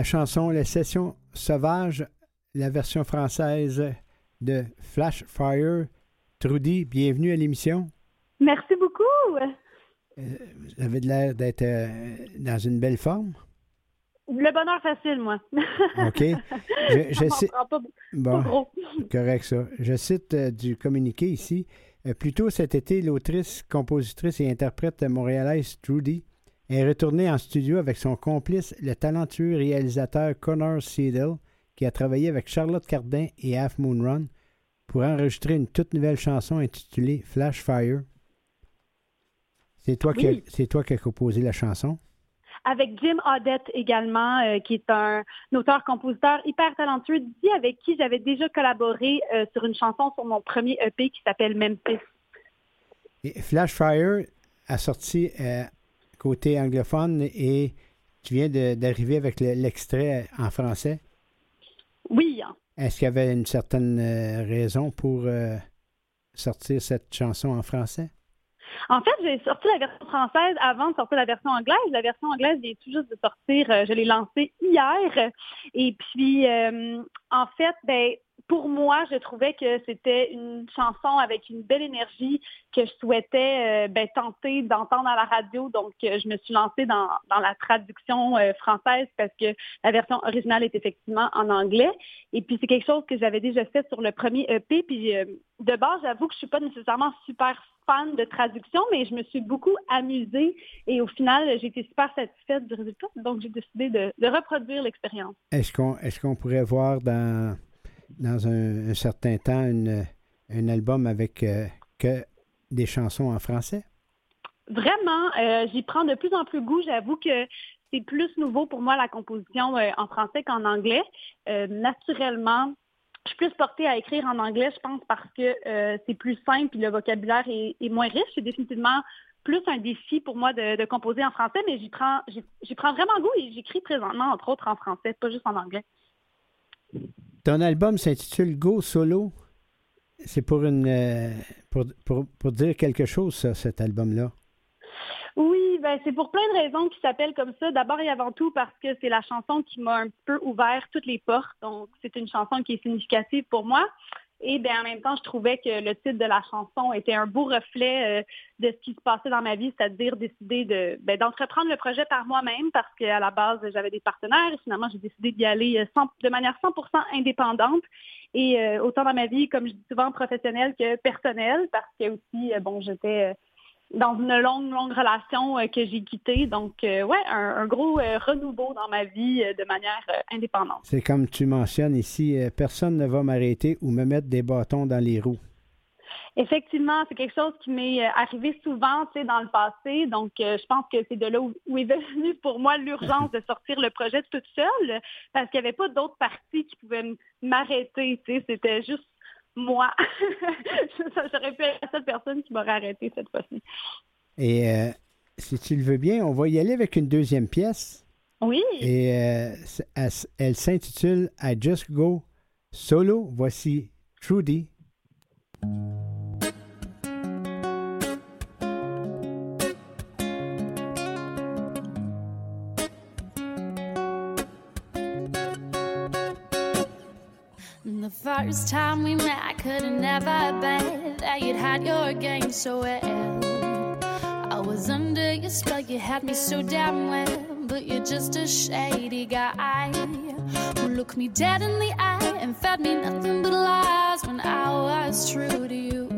[0.00, 2.06] La chanson La Session Sauvage,
[2.54, 3.84] la version française
[4.40, 5.88] de Flash Fire.
[6.38, 7.86] Trudy, bienvenue à l'émission.
[8.40, 9.02] Merci beaucoup.
[10.16, 13.34] Vous avez l'air d'être euh, dans une belle forme.
[14.26, 15.38] Le bonheur facile, moi.
[16.08, 16.24] OK.
[16.88, 17.78] Je, je cite- pas,
[18.14, 18.68] Bon, pas gros.
[19.12, 19.66] correct ça.
[19.80, 21.66] Je cite euh, du communiqué ici.
[22.06, 26.24] Euh, plus tôt cet été, l'autrice, compositrice et interprète montréalaise Trudy
[26.76, 31.34] est retournée en studio avec son complice, le talentueux réalisateur Connor Seidel,
[31.76, 34.26] qui a travaillé avec Charlotte Cardin et Half Moon Run
[34.86, 38.02] pour enregistrer une toute nouvelle chanson intitulée Flash Fire.
[39.80, 40.42] C'est toi, qui Oui.
[40.46, 41.98] as- c'est toi qui as composé la chanson?
[42.64, 47.96] Avec Jim Audette également, euh, qui est un, un auteur-compositeur hyper talentueux d'ici, avec qui
[47.96, 51.98] j'avais déjà collaboré euh, sur une chanson sur mon premier EP qui s'appelle Memphis.
[53.24, 54.24] Et Flash Fire
[54.68, 55.62] a sorti euh,
[56.20, 57.74] côté anglophone et
[58.22, 61.00] tu viens d'arriver avec le- l'extrait en français?
[62.10, 62.40] Oui.
[62.76, 65.56] Est-ce qu'il y avait une certaine euh, raison pour euh,
[66.34, 68.10] sortir cette chanson en français?
[68.88, 71.90] En fait, j'ai sorti la version française avant de sortir la version anglaise.
[71.90, 73.70] La version anglaise vient tout juste de sortir.
[73.70, 75.30] euh, Je l'ai lancée hier.
[75.74, 78.12] Et puis, euh, en fait, ben,
[78.50, 82.40] pour moi, je trouvais que c'était une chanson avec une belle énergie
[82.74, 85.70] que je souhaitais euh, ben, tenter d'entendre à la radio.
[85.72, 90.16] Donc, euh, je me suis lancée dans, la traduction euh, française parce que la version
[90.24, 91.92] originale est effectivement en anglais.
[92.32, 94.82] Et puis, c'est quelque chose que j'avais déjà fait sur le premier EP.
[94.82, 97.54] Puis, de base, j'avoue que je suis pas nécessairement super
[97.86, 100.56] fan de traduction, mais je me suis beaucoup amusée
[100.88, 103.06] et au final, j'ai été super satisfaite du résultat.
[103.14, 105.36] Donc, j'ai décidé de, de reproduire l'expérience.
[105.52, 107.56] Est-ce qu'on est qu'on pourrait voir dans,
[108.18, 109.70] dans un, certain temps
[110.52, 111.66] un album avec euh,
[111.98, 112.24] que
[112.70, 113.84] des chansons en français?
[114.68, 116.80] Vraiment, euh, j'y prends de plus en plus goût.
[116.82, 117.46] J'avoue que
[117.92, 121.02] c'est plus nouveau pour moi la composition euh, en français qu'en anglais.
[121.46, 122.72] Naturellement,
[123.26, 125.54] je suis plus portée à écrire en anglais, je pense, parce que
[126.06, 128.22] c'est plus simple et le vocabulaire est, moins riche.
[128.34, 129.02] C'est définitivement
[129.42, 132.92] plus un défi pour moi de, de composer en français, mais j'y prends, j'y prends
[132.92, 135.84] vraiment goût et j'écris présentement, entre autres, en français, pas juste en anglais.
[137.44, 139.32] Ton album s'intitule Go Solo.
[140.18, 141.30] C'est pour une euh,
[141.70, 144.30] pour, dire quelque chose, ça, cet album-là.
[145.36, 147.70] Oui, ben c'est pour plein de raisons qu'il s'appelle comme ça.
[147.70, 151.06] D'abord et avant tout parce que c'est la chanson qui m'a un peu ouvert toutes
[151.06, 151.56] les portes.
[151.62, 153.86] Donc, c'est une chanson qui est significative pour moi.
[154.42, 157.26] Et bien, en même temps, je trouvais que le titre de la chanson était un
[157.26, 158.22] beau reflet euh,
[158.58, 162.04] de ce qui se passait dans ma vie, c'est-à-dire décider de ben, d'entreprendre le projet
[162.06, 165.78] par moi-même parce qu'à la base, j'avais des partenaires et finalement, j'ai décidé d'y aller
[165.78, 167.82] euh, sans- de manière 100% indépendante.
[168.32, 172.10] Et euh, autant dans ma vie, comme je dis souvent, professionnelle que personnelle, parce que
[172.10, 173.34] aussi, euh, bon, j'étais euh,
[173.92, 176.46] dans une longue, longue relation euh, que j'ai quittée.
[176.46, 180.80] Donc, euh, ouais, un, un gros euh, renouveau dans ma vie de manière indépendante.
[180.84, 185.02] C'est comme tu mentionnes ici, personne ne va m'arrêter ou me mettre des bâtons dans
[185.02, 185.38] les roues.
[186.36, 190.06] Effectivement, c'est quelque chose qui m'est arrivé souvent, tu sais, dans le passé.
[190.06, 193.30] Donc, euh, je pense que c'est de là où, où est venue pour moi l'urgence
[193.32, 195.00] de sortir le projet toute seule,
[195.32, 198.44] parce qu'il n'y avait pas d'autres parties qui pouvaient m'arrêter, tu sais.
[198.48, 199.04] C'était juste
[199.56, 199.90] moi.
[200.98, 203.62] J'aurais pu être la seule personne qui m'aurait arrêté cette fois-ci.
[204.38, 204.90] Et euh,
[205.38, 208.06] si tu le veux bien, on va y aller avec une deuxième pièce.
[208.40, 208.62] Oui.
[208.80, 209.54] Et euh,
[210.38, 212.22] elle s'intitule I Just Go
[212.72, 213.28] Solo.
[213.32, 213.90] Voici
[214.20, 214.68] Trudy.
[228.46, 232.80] First time we met, I could have never bet that you'd had your game so
[232.80, 233.98] well.
[234.50, 237.46] I was under your spell, you had me so damn well.
[237.66, 239.92] But you're just a shady guy
[240.78, 244.70] who looked me dead in the eye and fed me nothing but lies when I
[244.70, 246.08] was true to you.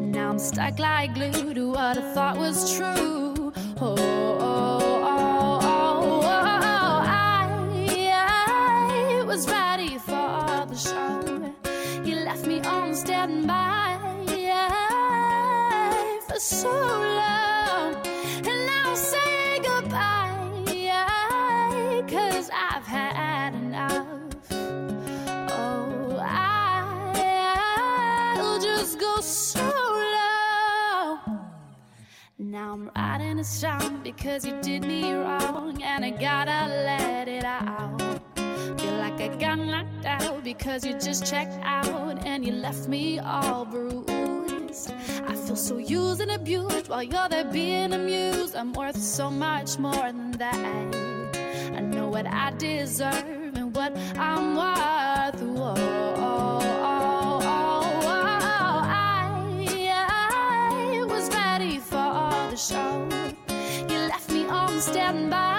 [0.00, 3.52] Now I'm stuck like glue to what I thought was true.
[3.80, 7.02] Oh, oh, oh, oh, oh, oh.
[7.06, 7.48] I,
[9.20, 9.69] I was ready
[13.20, 13.98] on standby
[16.26, 17.94] for so long,
[18.46, 20.28] and now say goodbye.
[22.08, 24.06] Cause I've had enough.
[25.50, 26.18] Oh,
[28.32, 29.68] I'll just go solo.
[32.38, 37.44] Now I'm writing a song because you did me wrong, and I gotta let it
[37.44, 38.19] out.
[38.80, 43.18] Feel like I got knocked out because you just checked out and you left me
[43.18, 44.90] all bruised.
[45.28, 48.56] I feel so used and abused while you're there being amused.
[48.56, 50.94] I'm worth so much more than that.
[51.76, 55.42] I know what I deserve and what I'm worth.
[55.42, 58.84] Whoa, oh, oh, oh, oh.
[60.08, 63.06] I was ready for the show.
[63.92, 65.49] You left me on standby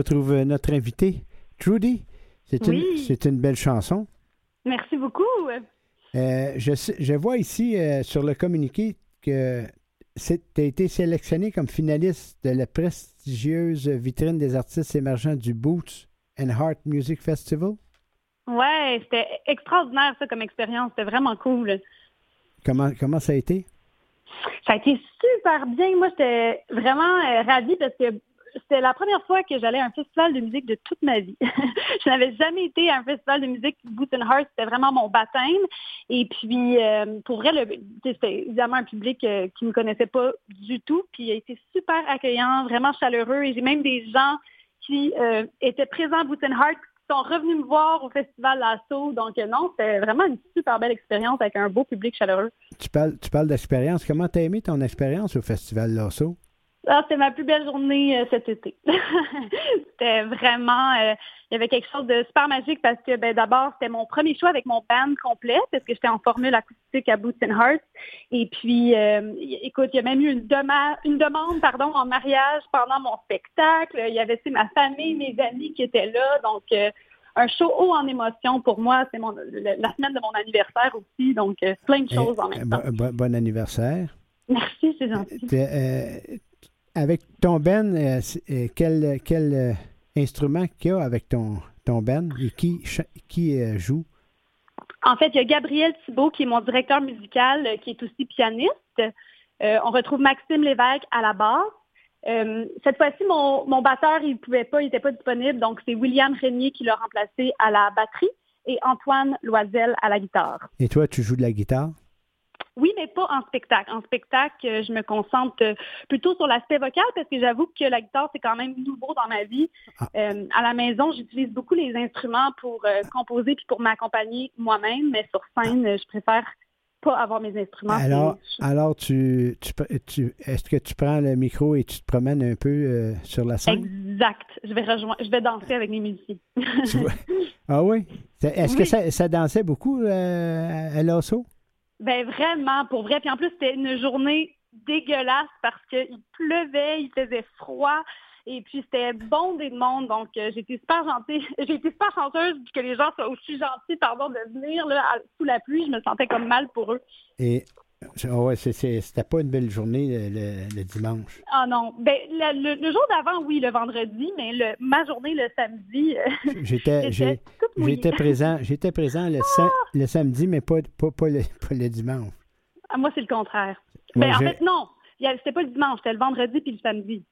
[0.00, 1.24] retrouve euh, notre invité,
[1.58, 2.04] Trudy,
[2.44, 3.04] c'est une, Oui.
[3.06, 4.06] c'est une belle chanson.
[4.64, 5.22] Merci beaucoup.
[6.14, 9.62] Euh, je, je vois ici euh, sur le communiqué que
[10.16, 16.08] tu as été sélectionné comme finaliste de la prestigieuse vitrine des artistes émergents du Boots
[16.38, 17.74] and Heart Music Festival.
[18.48, 20.90] Ouais, c'était extraordinaire ça comme expérience.
[20.96, 21.80] C'était vraiment cool.
[22.66, 23.64] Comment, comment ça a été?
[24.66, 25.96] Ça a été super bien.
[25.96, 28.10] Moi, j'étais vraiment euh, ravie parce que
[28.54, 31.36] c'était la première fois que j'allais à un festival de musique de toute ma vie.
[31.40, 34.48] je n'avais jamais été à un festival de musique Boots and Heart.
[34.50, 35.42] C'était vraiment mon baptême.
[36.08, 37.50] Et puis, euh, pour vrai,
[38.04, 41.02] c'était évidemment un public euh, qui ne me connaissait pas du tout.
[41.12, 43.42] Puis, il a été super accueillant, vraiment chaleureux.
[43.42, 44.36] Et j'ai même des gens
[44.86, 48.58] qui euh, étaient présents à Boots and Heart qui sont revenus me voir au festival
[48.58, 49.12] Lasso.
[49.12, 52.50] Donc, non, c'était vraiment une super belle expérience avec un beau public chaleureux.
[52.78, 54.04] Tu parles, tu parles d'expérience.
[54.04, 56.36] Comment t'as aimé ton expérience au Festival Lasso?
[56.86, 58.74] Ah, c'était ma plus belle journée euh, cet été.
[59.90, 61.14] c'était vraiment, euh,
[61.50, 64.34] il y avait quelque chose de super magique parce que ben, d'abord, c'était mon premier
[64.34, 67.82] show avec mon band complet parce que j'étais en formule acoustique à Boots and Hearts.
[68.30, 72.06] Et puis, euh, écoute, il y a même eu une, dema- une demande pardon, en
[72.06, 74.02] mariage pendant mon spectacle.
[74.08, 76.38] Il y avait ma famille, mes amis qui étaient là.
[76.42, 76.62] Donc,
[77.36, 79.04] un show haut en émotion pour moi.
[79.12, 81.34] C'est mon, la semaine de mon anniversaire aussi.
[81.34, 82.80] Donc, plein de choses en même temps.
[83.12, 84.08] bon anniversaire.
[84.48, 85.46] Merci, c'est gentil.
[86.94, 88.20] Avec ton Ben, euh,
[88.50, 89.72] euh, quel, quel euh,
[90.16, 92.82] instrument qu'il y a avec ton, ton Ben et qui,
[93.28, 94.04] qui euh, joue?
[95.04, 98.26] En fait, il y a Gabriel Thibault, qui est mon directeur musical, qui est aussi
[98.26, 98.74] pianiste.
[99.60, 101.64] On retrouve Maxime Lévesque à la basse.
[102.84, 106.34] Cette fois-ci, mon, mon batteur, il pouvait pas, il n'était pas disponible, donc c'est William
[106.34, 108.28] Régnier qui l'a remplacé à la batterie
[108.66, 110.68] et Antoine Loisel à la guitare.
[110.78, 111.90] Et toi, tu joues de la guitare?
[112.80, 113.90] Oui, mais pas en spectacle.
[113.92, 115.74] En spectacle, euh, je me concentre euh,
[116.08, 119.28] plutôt sur l'aspect vocal parce que j'avoue que la guitare, c'est quand même nouveau dans
[119.28, 119.70] ma vie.
[120.16, 125.10] Euh, à la maison, j'utilise beaucoup les instruments pour euh, composer puis pour m'accompagner moi-même,
[125.10, 126.44] mais sur scène, je préfère
[127.02, 127.94] pas avoir mes instruments.
[127.94, 129.72] Alors, alors tu, tu,
[130.06, 133.44] tu- est-ce que tu prends le micro et tu te promènes un peu euh, sur
[133.46, 133.84] la scène?
[133.84, 134.46] Exact.
[134.64, 136.36] Je vais rejoindre, je vais danser avec les musiciens.
[137.68, 138.04] Ah oui?
[138.42, 141.46] Est-ce que ça, ça dansait beaucoup à Lasso?
[142.00, 143.20] Ben vraiment, pour vrai.
[143.20, 148.02] Puis en plus, c'était une journée dégueulasse parce qu'il pleuvait, il faisait froid.
[148.46, 151.46] Et puis c'était bondé de monde, donc euh, j'étais super gentille.
[151.58, 155.04] Été super chanceuse que les gens soient aussi gentils, pardon, de venir là,
[155.36, 155.84] sous la pluie.
[155.86, 157.00] Je me sentais comme mal pour eux.
[158.02, 161.42] Ah ouais, c'était pas une belle journée le, dimanche.
[161.52, 165.34] Ah non, ben le, le- le jour d'avant, oui, le vendredi, mais le, ma journée
[165.34, 167.12] le samedi, euh, J'étais
[167.76, 169.40] j'étais présent, j'étais présent le,
[169.92, 172.32] le samedi, mais pas, pas, pas, le, pas le dimanche.
[172.88, 173.76] Ah, moi, c'est le contraire.
[174.16, 174.88] Moi, ben, en fait, non.
[175.20, 177.24] C'était pas le dimanche, c'était le vendredi puis le samedi.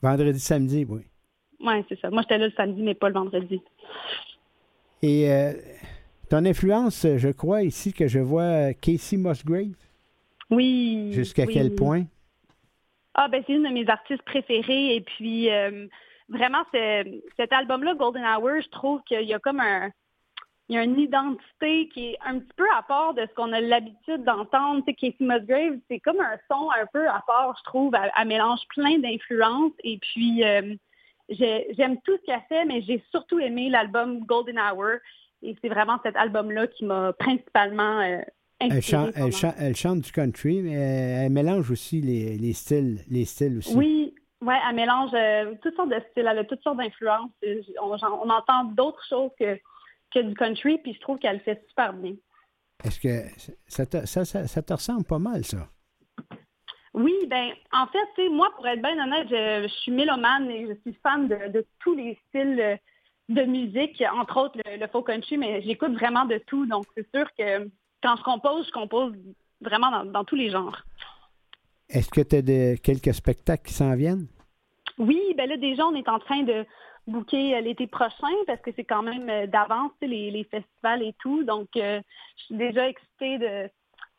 [0.00, 1.02] Vendredi, samedi, oui.
[1.60, 2.10] Oui, c'est ça.
[2.10, 3.60] Moi, j'étais là le samedi, mais pas le vendredi.
[5.02, 5.52] Et euh,
[6.34, 9.76] ton influence, je crois ici que je vois euh, Casey Musgrave?
[10.50, 11.12] Oui.
[11.12, 11.54] Jusqu'à oui.
[11.54, 12.06] quel point?
[13.14, 14.96] Ah, ben, c'est une de mes artistes préférées.
[14.96, 15.86] Et puis, euh,
[16.28, 19.90] vraiment, cet album-là, Golden Hour, je trouve qu'il y a comme un.
[20.68, 23.52] Il y a une identité qui est un petit peu à part de ce qu'on
[23.52, 24.82] a l'habitude d'entendre.
[24.84, 27.94] Tu sais, Casey Musgrave, c'est comme un son un peu à part, je trouve.
[27.94, 29.72] Elle, elle mélange plein d'influences.
[29.84, 30.74] Et puis, euh,
[31.28, 34.98] j'ai- j'aime tout ce qu'elle fait, mais j'ai surtout aimé l'album Golden Hour.
[35.46, 38.18] Et c'est vraiment cet album-là qui m'a principalement euh,
[38.58, 43.00] Elle, inspirée chan- elle chante du country, mais elle, elle mélange aussi les, les styles,
[43.10, 43.76] les styles aussi.
[43.76, 47.30] Oui, ouais, elle mélange euh, toutes sortes de styles, elle a toutes sortes d'influences.
[47.42, 47.90] J- On,
[48.30, 49.58] entend d'autres choses que,
[50.14, 52.14] que du country, puis je trouve qu'elle le fait super bien.
[52.82, 53.28] Est-ce que
[53.66, 55.68] ça te, ça, ça- ça te ressemble pas mal, ça?
[56.94, 60.74] Oui, ben, en fait, moi, pour être bien honnête, je, je suis mélomane et je
[60.82, 62.76] suis fan de, de tous les styles euh,
[63.28, 66.66] de musique, entre autres le, le folk country, mais j'écoute vraiment de tout.
[66.66, 67.70] Donc, c'est sûr que
[68.02, 69.14] quand je compose, je compose
[69.60, 70.82] vraiment dans, dans tous les genres.
[71.88, 74.26] Est-ce que tu as quelques spectacles qui s'en viennent?
[74.98, 76.64] Oui, ben là, déjà, on est en train de
[77.06, 81.44] booker euh, l'été prochain parce que c'est quand même euh, d'avance, les festivals et tout.
[81.44, 82.00] Donc, euh,
[82.36, 83.70] je suis déjà excitée de,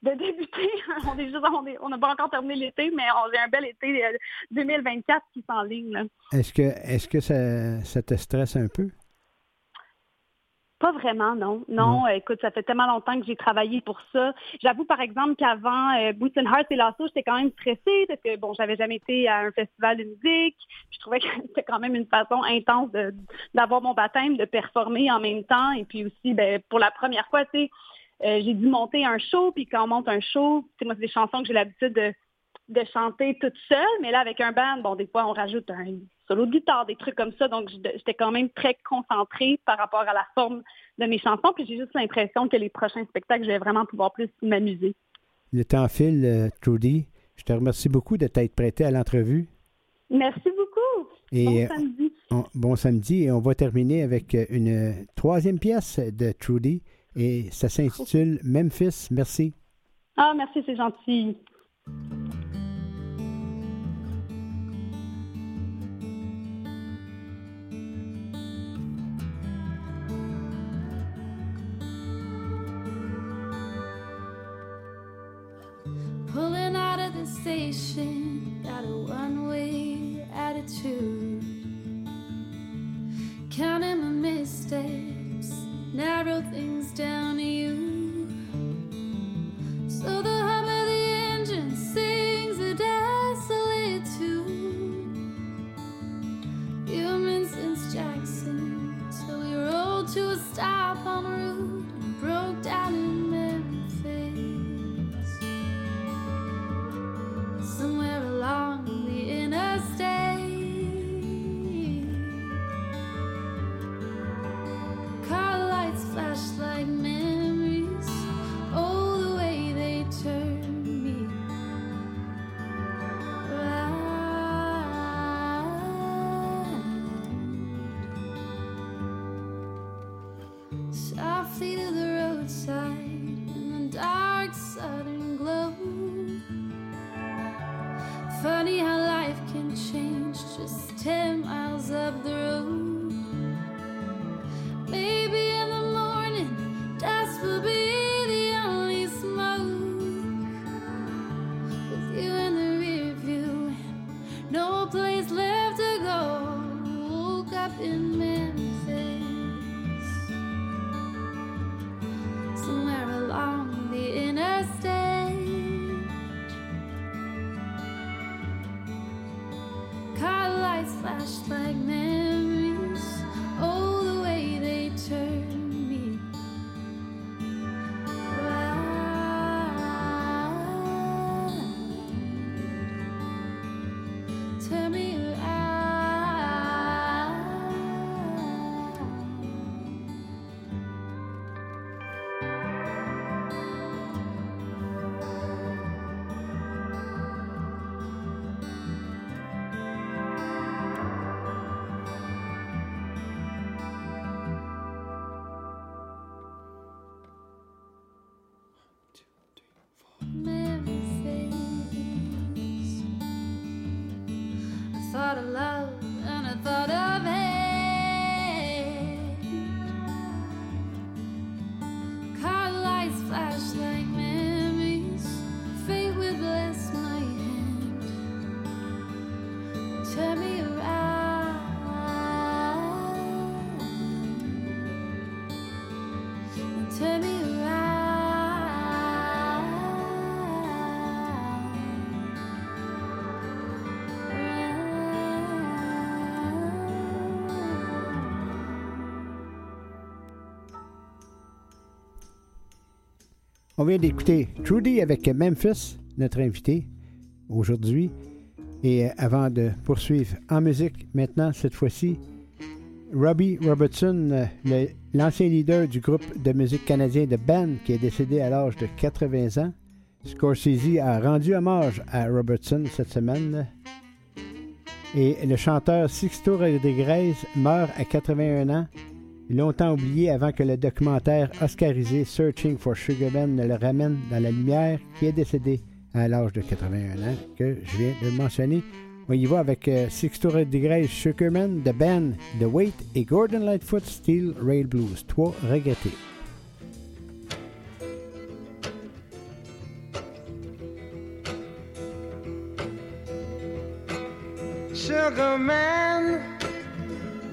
[0.03, 0.69] de débuter.
[1.07, 1.37] on est juste,
[1.81, 4.11] on n'a pas encore terminé l'été, mais on a un bel été euh,
[4.51, 6.07] 2024 qui s'enligne.
[6.31, 8.89] Est-ce que, est-ce que ça, ça te stresse un peu?
[10.77, 11.63] Pas vraiment, non.
[11.69, 14.33] Non, euh, écoute, ça fait tellement longtemps que j'ai travaillé pour ça.
[14.61, 18.19] J'avoue, par exemple, qu'avant euh, Boots and Hearts et Lasso, j'étais quand même stressée parce
[18.21, 20.57] que, bon, j'avais jamais été à un festival de musique.
[20.91, 22.89] Je trouvais que c'était quand même une façon intense
[23.53, 25.71] d'avoir mon baptême, de performer en même temps.
[25.71, 27.69] Et puis aussi, ben, pour la première fois, tu sais,
[28.23, 29.51] euh, j'ai dû monter un show.
[29.51, 32.13] Puis quand on monte un show, moi, c'est des chansons que j'ai l'habitude de
[32.69, 35.97] de chanter toute seule, mais là, avec un band, bon, des fois, on rajoute un
[36.27, 37.47] solo de guitare, des trucs comme ça.
[37.47, 40.63] Donc, j'étais quand même très concentrée par rapport à la forme
[40.97, 41.53] de mes chansons.
[41.55, 44.95] Puis j'ai juste l'impression que les prochains spectacles, je vais vraiment pouvoir plus m'amuser.
[45.53, 47.05] Le temps file, euh, Trudy.
[47.35, 49.47] Je te remercie beaucoup de t'être prêtée à l'entrevue.
[50.09, 51.09] Merci beaucoup.
[51.31, 52.13] Et bon samedi.
[52.31, 53.23] On, bon samedi.
[53.23, 56.81] Et on va terminer avec une troisième pièce de Trudy.
[57.15, 59.07] Et ça s'intitule Memphis.
[59.11, 59.53] Merci.
[60.17, 61.37] Ah, merci, c'est gentil.
[76.27, 81.41] Pulling out of the station, got a one way attitude.
[83.49, 85.49] Counting my missteps,
[85.93, 87.41] narrow things down
[253.85, 256.87] On vient d'écouter Trudy avec Memphis, notre invité
[257.47, 258.09] aujourd'hui.
[258.81, 262.17] Et avant de poursuivre en musique, maintenant, cette fois-ci,
[263.13, 264.47] Robbie Robertson,
[265.13, 268.87] l'ancien leader du groupe de musique canadien de Band, qui est décédé à l'âge de
[268.97, 269.71] 80 ans.
[270.23, 273.67] Scorsese a rendu hommage à Robertson cette semaine.
[275.15, 278.87] Et le chanteur Sixto Rodriguez meurt à 81 ans,
[279.49, 284.41] longtemps oublié avant que le documentaire oscarisé Searching for Sugar Man ne le ramène dans
[284.41, 285.81] la lumière, qui est décédé
[286.13, 288.83] à l'âge de 81 ans, que je viens de mentionner.
[289.27, 290.51] On y va avec euh, Sixto
[291.07, 295.25] Sugarman, The Band, The Wait et Gordon Lightfoot, Steel Rail Blues.
[295.27, 296.11] Trois regrettés.
[304.93, 306.54] Sugar man,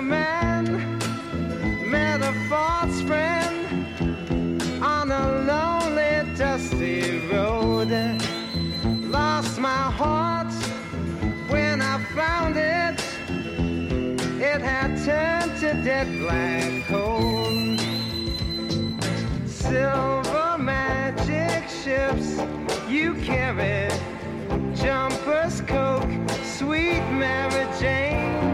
[0.00, 0.64] man
[1.90, 3.86] met a false friend
[4.82, 7.90] on a lonely, dusty road.
[9.10, 10.52] Lost my heart
[11.48, 13.00] when I found it.
[14.40, 17.76] It had turned to dead black coal.
[19.46, 22.40] Silver magic ships
[22.88, 23.14] you
[24.74, 26.10] jumpers, coke,
[26.42, 28.53] sweet Mary Jane.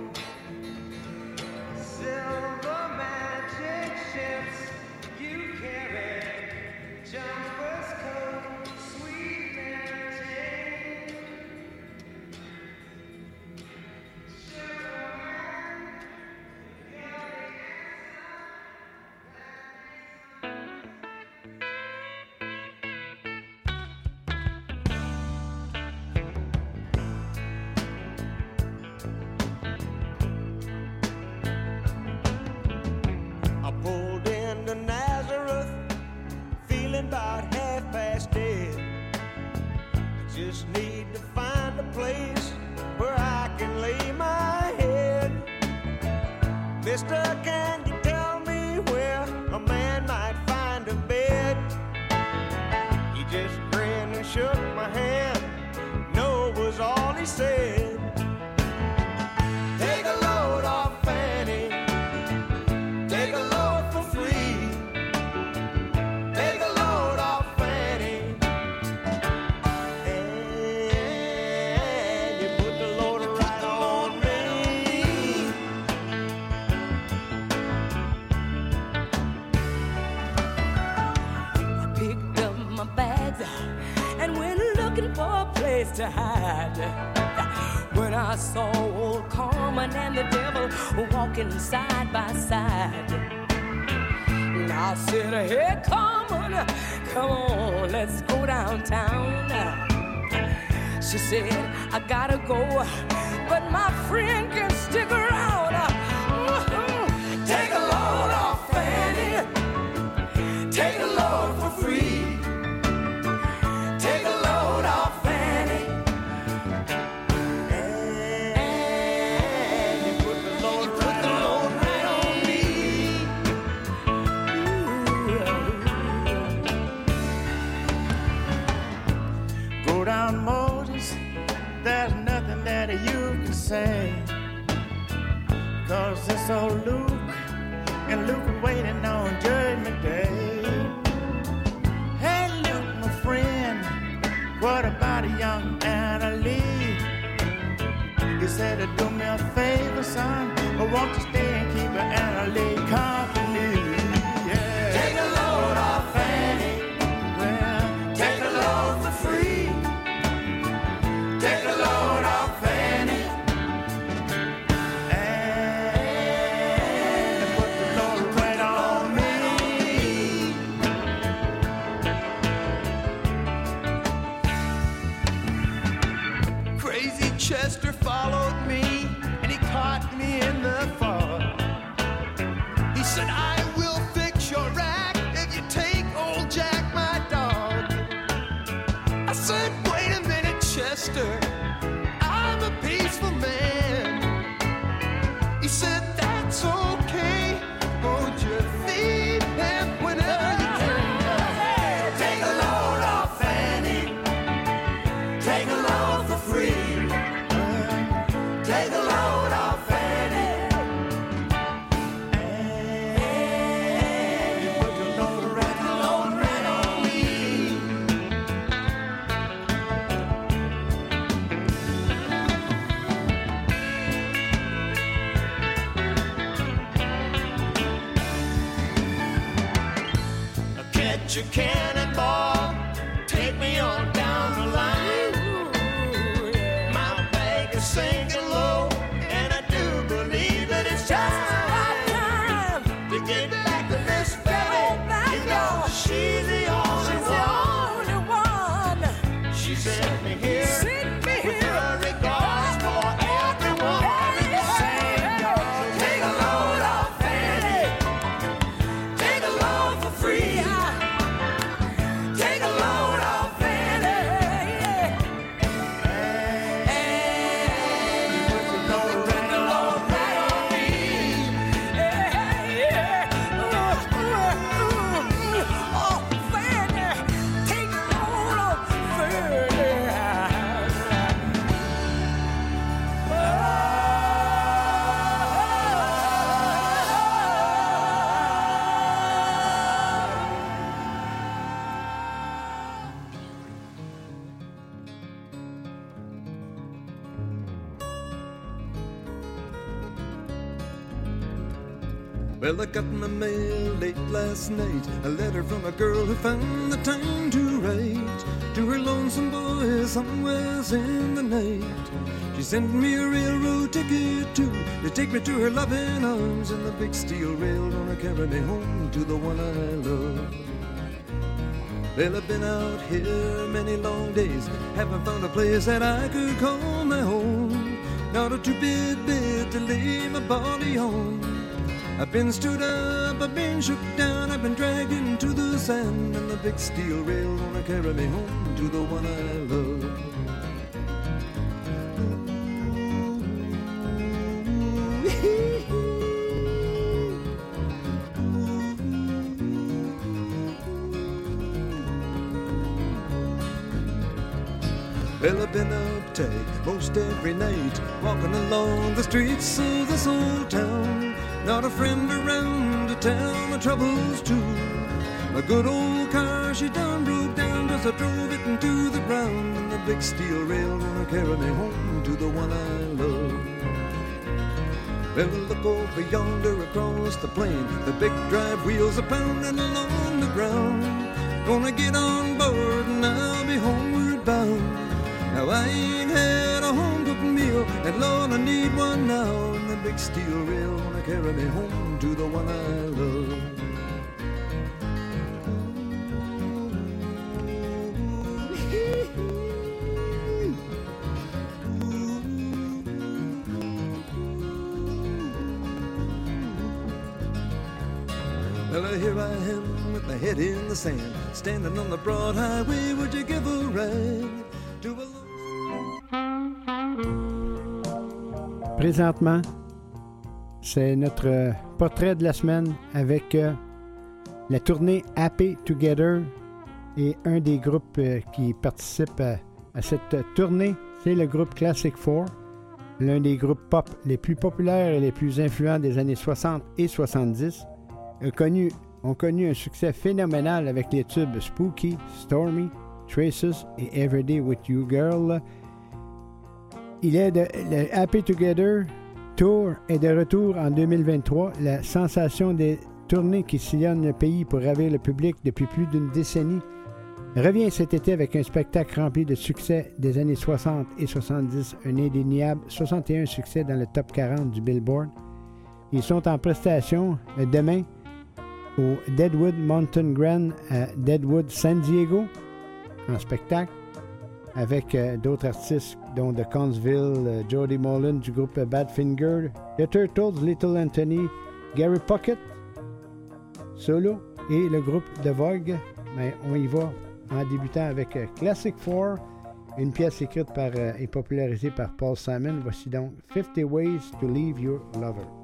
[91.43, 93.11] Walking side by side.
[94.27, 96.67] And I said, Hey, come on,
[97.13, 99.49] come on, let's go downtown.
[101.01, 101.51] She said,
[101.91, 102.85] I gotta go,
[103.49, 105.20] but my friend can stick around.
[133.71, 134.13] Say.
[135.87, 137.31] Cause it's old Luke,
[138.11, 140.65] and Luke waiting on Judgment Day.
[142.19, 143.79] Hey, Luke, my friend,
[144.59, 146.97] what about a young Anna Lee?
[148.41, 151.91] He said, Do me a favor, son, or won't you stay and keep
[152.21, 152.80] Anna Lee
[190.93, 193.80] I'm a peaceful man.
[304.77, 305.07] Night.
[305.23, 310.05] A letter from a girl who found the time to write to her lonesome boy
[310.05, 312.07] somewhere in the night.
[312.55, 314.71] She sent me a railroad ticket too
[315.03, 318.59] to take me to her loving arms, and the big steel rail gonna carry me
[318.59, 319.71] home to the one I
[320.07, 320.55] love.
[322.17, 326.57] Well, I've been out here many long days, haven't found a place that I could
[326.59, 327.97] call my home.
[328.33, 331.39] Not a two-bit bed to lay my body on.
[332.19, 336.47] I've been stood up, I've been shook down, I've been dragged into the sand, and
[336.47, 339.41] the big steel rail gonna carry me home to the one I
[339.73, 340.05] love.
[355.41, 361.33] Well, I've been uptight most every night, walking along the streets of this old town.
[361.65, 362.80] Not a friend around
[363.21, 364.57] tell my troubles to.
[365.55, 369.77] A good old car, she done broke down, just I drove it into the ground.
[369.77, 372.91] And the big steel rail gonna carry me home to the one I
[373.21, 373.51] love.
[375.35, 377.85] Well, look over yonder across the plain.
[378.05, 381.03] The big drive wheels are pounding along the ground.
[381.65, 384.81] Gonna get on board and I'll be homeward bound.
[385.53, 389.73] Now I ain't had a home cooked meal, and Lord, I need one now.
[389.75, 392.71] And the big steel rail gonna carry me home to the one I
[393.17, 393.47] love.
[408.91, 411.19] Well, here I am with my head in the sand,
[411.53, 413.13] standing on the broad highway.
[413.13, 414.63] Would you give a ride
[415.01, 415.25] to a
[418.99, 419.63] Présentement,
[420.81, 423.71] c'est notre euh, portrait de la semaine avec euh,
[424.69, 426.41] la tournée Happy Together
[427.17, 432.45] et un des groupes euh, qui participe à, cette tournée, c'est le groupe Classic Four,
[433.19, 437.07] l'un des groupes pop les plus populaires et les plus influents des années 60 et
[437.07, 437.85] 70,
[438.41, 438.89] a connu,
[439.23, 442.89] ont connu un succès phénoménal avec les tubes Spooky, Stormy,
[443.27, 445.61] Traces et Everyday With You Girl.
[447.21, 447.67] Il est de,
[448.13, 449.05] Happy Together
[449.61, 451.73] Tour est de retour en 2023.
[451.81, 452.97] La sensation des
[453.27, 456.79] tournées qui sillonnent le pays pour ravir le public depuis plus d'une décennie
[457.55, 462.17] revient cet été avec un spectacle rempli de succès des années 60 et 70, un
[462.17, 465.29] indéniable 61 succès dans le top 40 du Billboard.
[466.11, 468.01] Ils sont en prestation euh, demain
[468.97, 472.45] au Deadwood Mountain Grand à Deadwood, San Diego,
[473.29, 473.93] en spectacle.
[474.75, 480.63] Avec euh, d'autres artistes, dont The Consville, euh, Jody Mullen du groupe Badfinger, The Turtles,
[480.63, 481.47] Little Anthony,
[481.95, 482.57] Gary Pocket,
[483.95, 485.95] solo, et le groupe The Vogue.
[486.37, 487.11] Mais on y va
[487.51, 489.37] en débutant avec euh, Classic 4,
[489.97, 490.69] une pièce écrite
[491.19, 492.79] et popularisée par Paul Simon.
[492.81, 495.60] Voici donc 50 Ways to Leave Your Lover.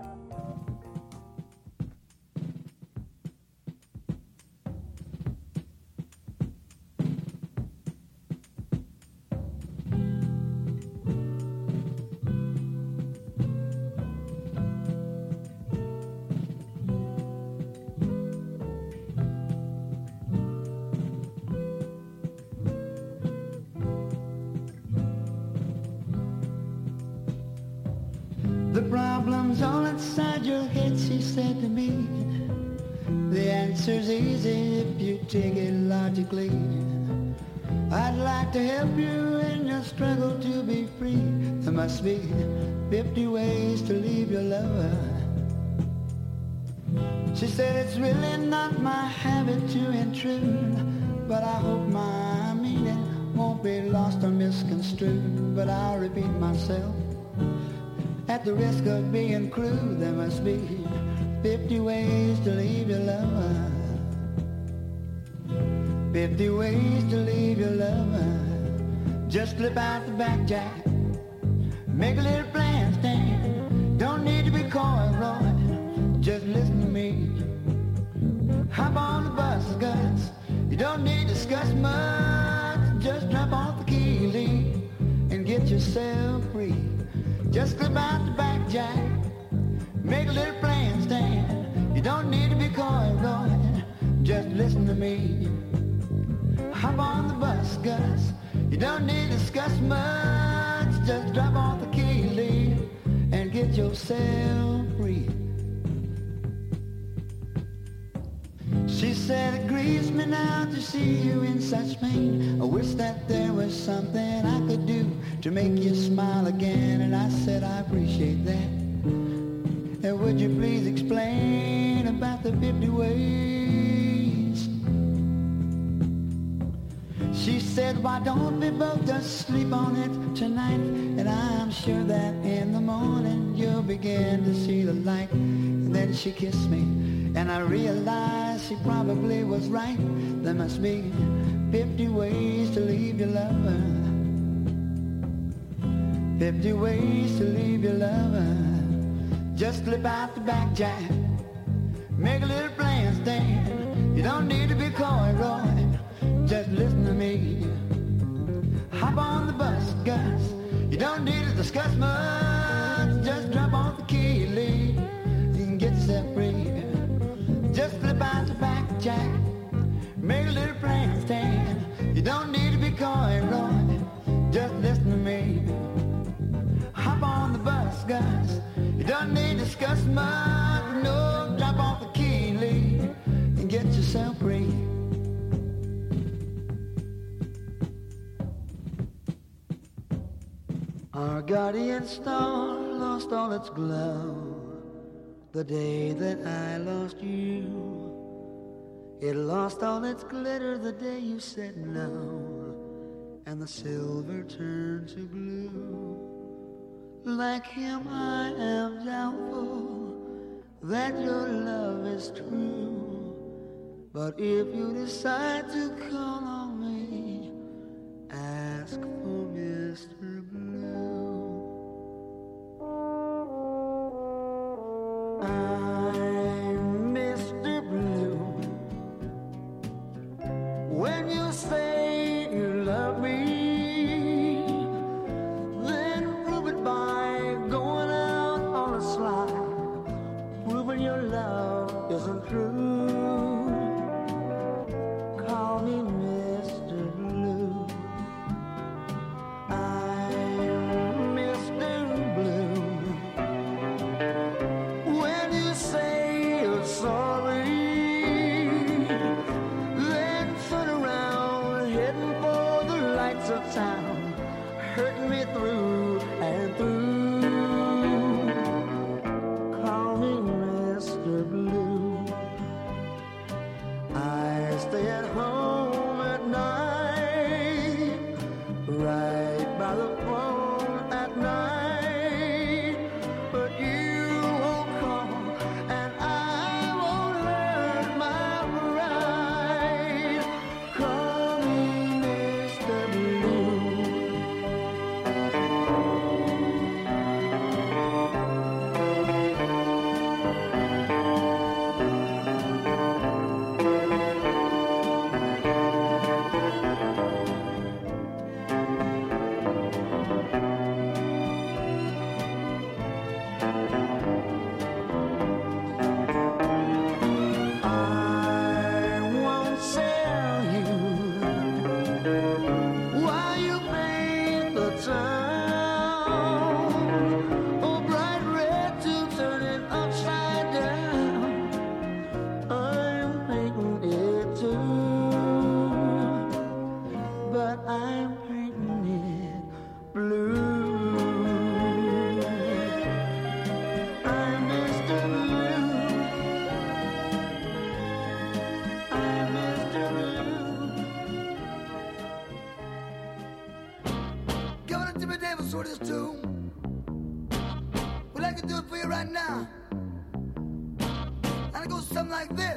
[31.38, 31.92] Said to me.
[33.30, 36.50] The answer's easy if you take it logically.
[37.92, 41.22] I'd like to help you in your struggle to be free.
[41.62, 42.18] There must be
[42.90, 44.98] 50 ways to leave your lover.
[47.36, 53.62] She said it's really not my habit to intrude, but I hope my meaning won't
[53.62, 55.56] be lost or misconstrued.
[55.56, 56.96] But I'll repeat myself.
[58.28, 60.87] At the risk of being crude, there must be
[61.48, 63.72] 50 ways to leave your lover.
[66.12, 69.30] 50 ways to leave your lover.
[69.30, 70.86] Just slip out the back, Jack.
[71.88, 73.98] Make a little plan stand.
[73.98, 76.20] Don't need to be coy, Roy.
[76.20, 77.32] Just listen to me.
[78.72, 80.32] Hop on the bus, Gus.
[80.70, 83.02] You don't need to discuss much.
[83.02, 84.82] Just drop off the key, leave,
[85.32, 86.76] and get yourself free.
[87.52, 89.17] Just slip out the back, Jack.
[90.08, 91.94] Make a little plan stand.
[91.94, 93.52] You don't need to be coy, Roy.
[94.24, 95.50] Just listen to me.
[96.72, 98.32] Hop on the bus, Gus.
[98.72, 100.92] You don't need to discuss much.
[101.06, 102.90] Just drop off the key, leave,
[103.34, 105.28] and get yourself free.
[108.88, 112.62] She said it grieves me now to see you in such pain.
[112.62, 115.06] I wish that there was something I could do
[115.42, 117.02] to make you smile again.
[117.02, 119.37] And I said I appreciate that.
[120.04, 124.70] And would you please explain about the 50 ways?
[127.34, 130.80] She said, why don't we both just sleep on it tonight?
[131.20, 135.32] And I'm sure that in the morning you'll begin to see the light.
[135.32, 136.80] And then she kissed me,
[137.40, 139.98] and I realized she probably was right.
[140.44, 141.12] There must be
[141.72, 143.82] 50 ways to leave your lover.
[146.40, 148.67] 50 ways to leave your lover.
[149.58, 151.02] Just slip out the back, Jack.
[152.12, 154.16] Make a little plan stand.
[154.16, 156.46] You don't need to be coy, Roy.
[156.46, 157.66] Just listen to me.
[159.00, 160.54] Hop on the bus, Gus.
[160.92, 163.26] You don't need to discuss much.
[163.26, 164.96] Just drop off the key, leave.
[165.56, 166.72] You can get yourself free.
[167.74, 169.37] Just flip out the back, Jack.
[179.26, 181.04] Need to discuss much.
[181.04, 182.48] No, drop off the key.
[182.50, 184.72] And get yourself free.
[191.14, 194.56] Our guardian star lost all its glow
[195.52, 197.98] the day that I lost you.
[199.20, 202.76] It lost all its glitter the day you said no,
[203.46, 206.17] and the silver turned to blue.
[207.26, 214.08] Like him, I am doubtful that your love is true.
[214.14, 217.52] But if you decide to call on me,
[218.32, 219.00] ask
[362.38, 362.77] like this.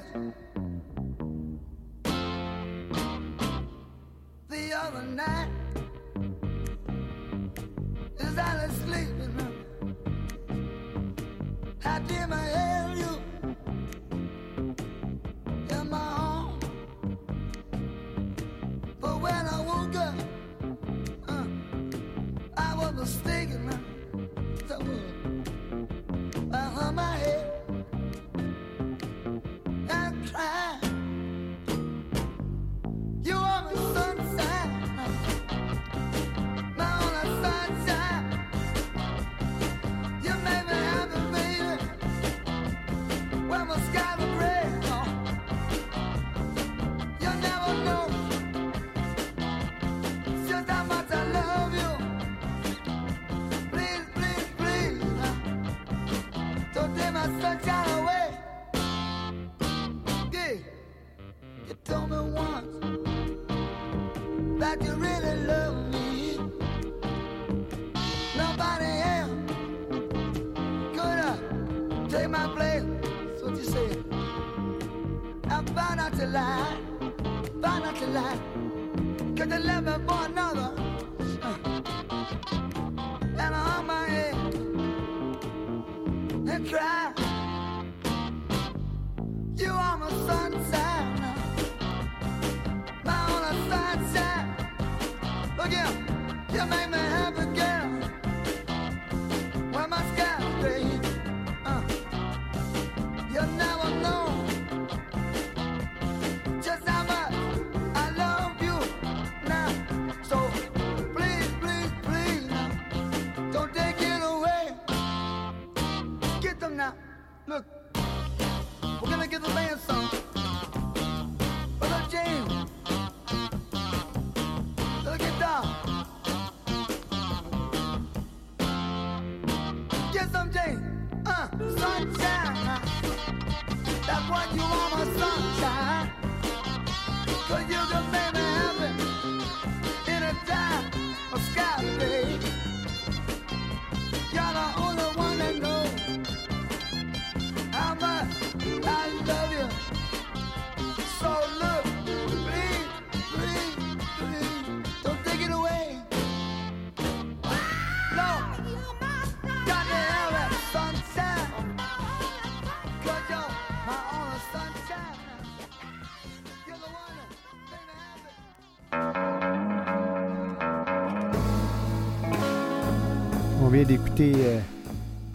[174.20, 174.58] D'écouter euh,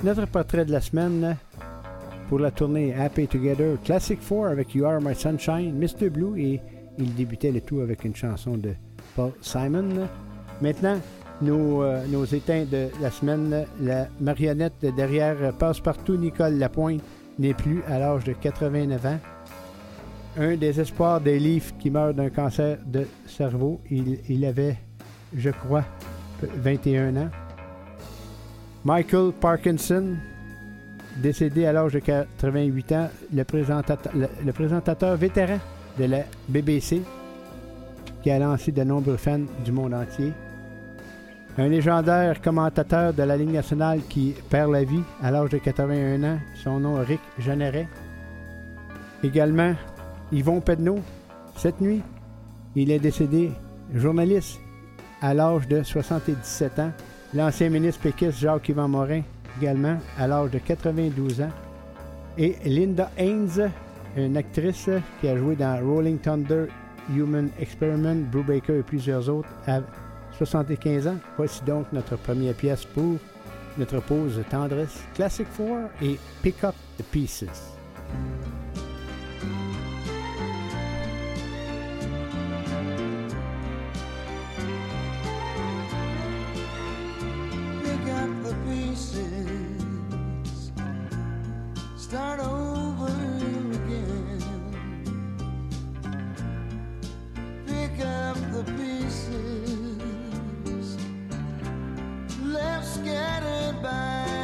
[0.03, 1.37] notre portrait de la semaine
[2.29, 6.09] pour la tournée Happy Together Classic 4 avec You Are My Sunshine, Mr.
[6.09, 6.61] Blue et
[6.97, 8.73] il débutait le tout avec une chanson de
[9.15, 10.07] Paul Simon.
[10.61, 10.99] Maintenant,
[11.41, 17.01] nos, euh, éteints de la semaine, la marionnette derrière Passe-Partout Nicole Lapointe
[17.39, 19.19] n'est plus à l'âge de 89 ans.
[20.37, 24.77] Un des espoirs des livres qui meurt d'un cancer de cerveau, il avait,
[25.35, 25.85] je crois,
[26.41, 27.29] 21 ans.
[28.85, 30.15] Michael Parkinson,
[31.17, 35.57] décédé à l'âge de 88 ans, le présentateur, vétéran
[35.97, 37.01] de la BBC,
[38.21, 40.33] qui a lancé de nombreux fans du monde entier.
[41.57, 46.23] Un légendaire commentateur de la Ligue nationale qui perd la vie à l'âge de 81
[46.23, 47.87] ans, son nom Rick Jeanneret.
[49.23, 49.73] Également,
[50.31, 50.99] Yvon Pedneau,
[51.55, 52.03] cette nuit,
[52.75, 53.49] il est décédé
[53.95, 54.59] journaliste
[55.23, 56.91] à l'âge de 77 ans.
[57.35, 59.21] L'ancien ministre péquiste Jacques-Yvan Morin,
[59.59, 61.49] également, à l'âge de 92 ans.
[62.37, 63.71] Et Linda Haynes,
[64.15, 64.89] une actrice
[65.19, 66.67] qui a joué dans Rolling Thunder,
[67.13, 69.81] Human Experiment, Brubaker et plusieurs autres, à
[70.37, 71.17] 75 ans.
[71.35, 73.17] Voici donc notre première pièce pour
[73.77, 77.75] notre pause tendresse Classic 4 et Pick Up the Pieces.
[88.95, 90.71] Pieces,
[91.97, 93.07] start over
[93.73, 94.41] again.
[97.67, 99.35] Pick up the pieces,
[102.41, 104.34] left scattered by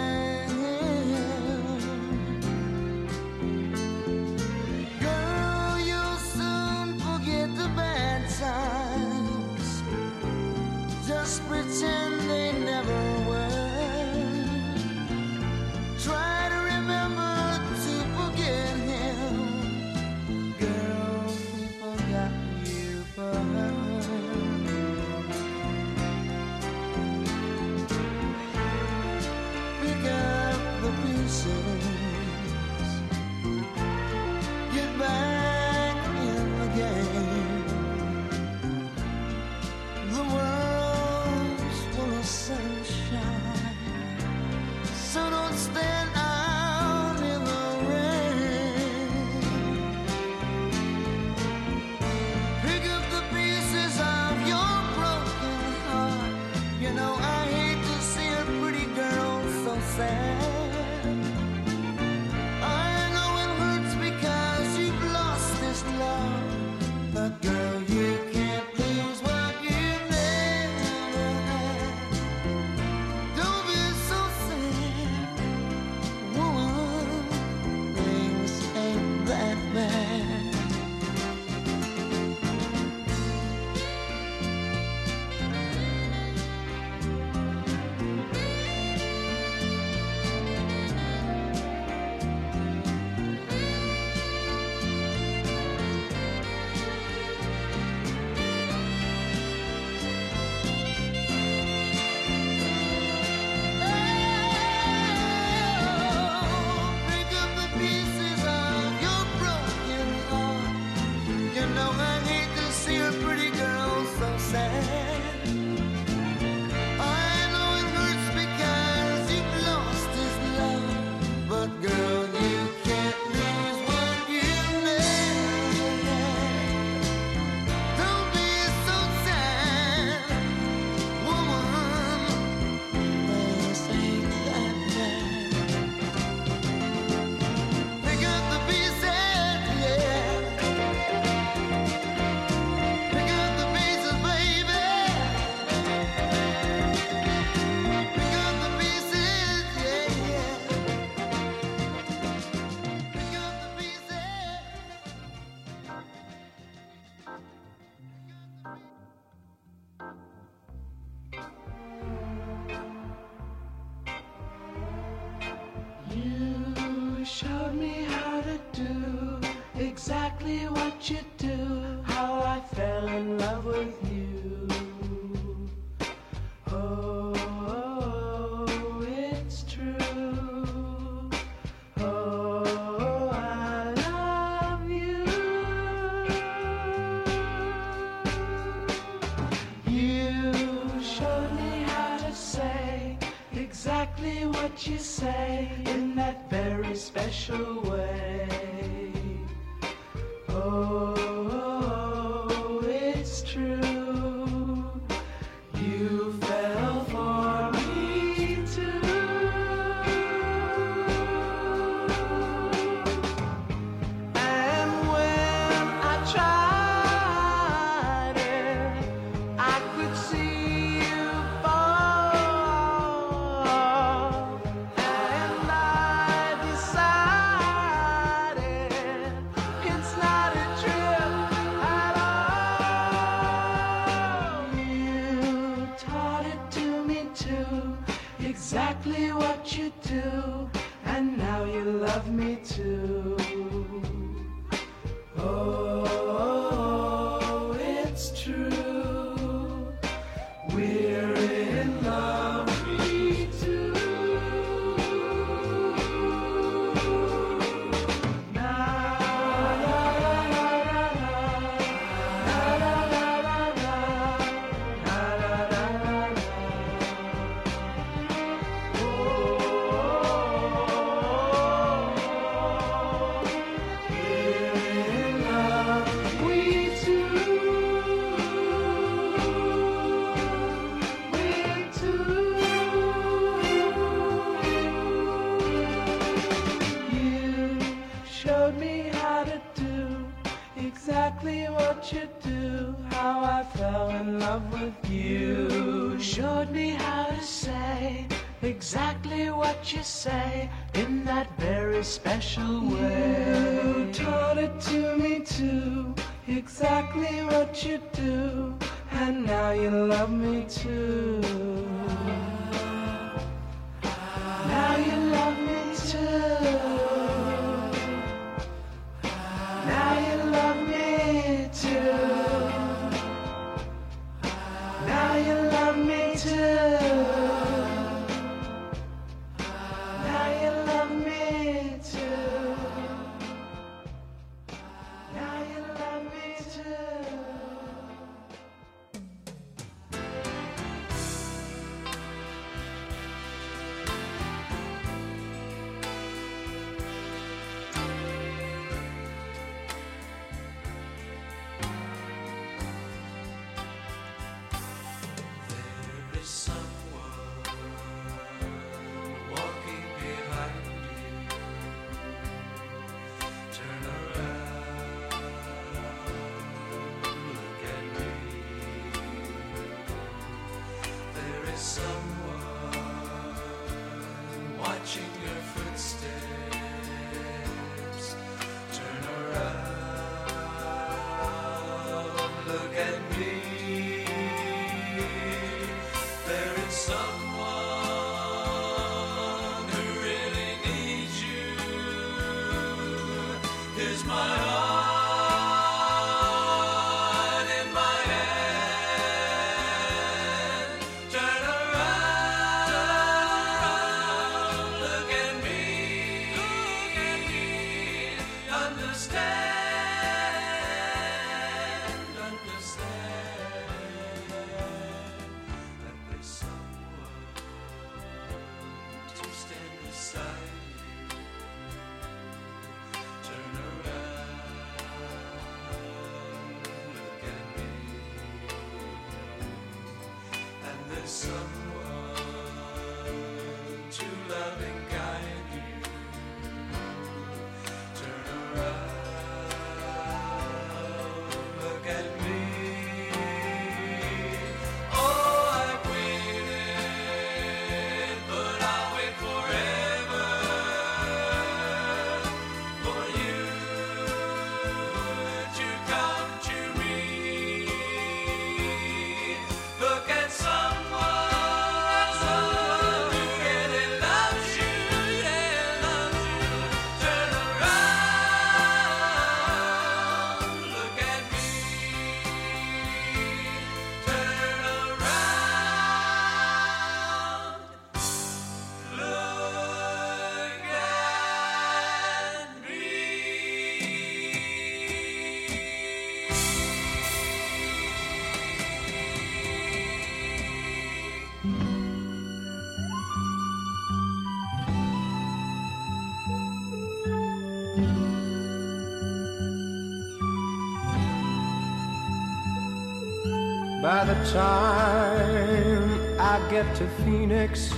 [504.34, 507.94] the time I get to Phoenix,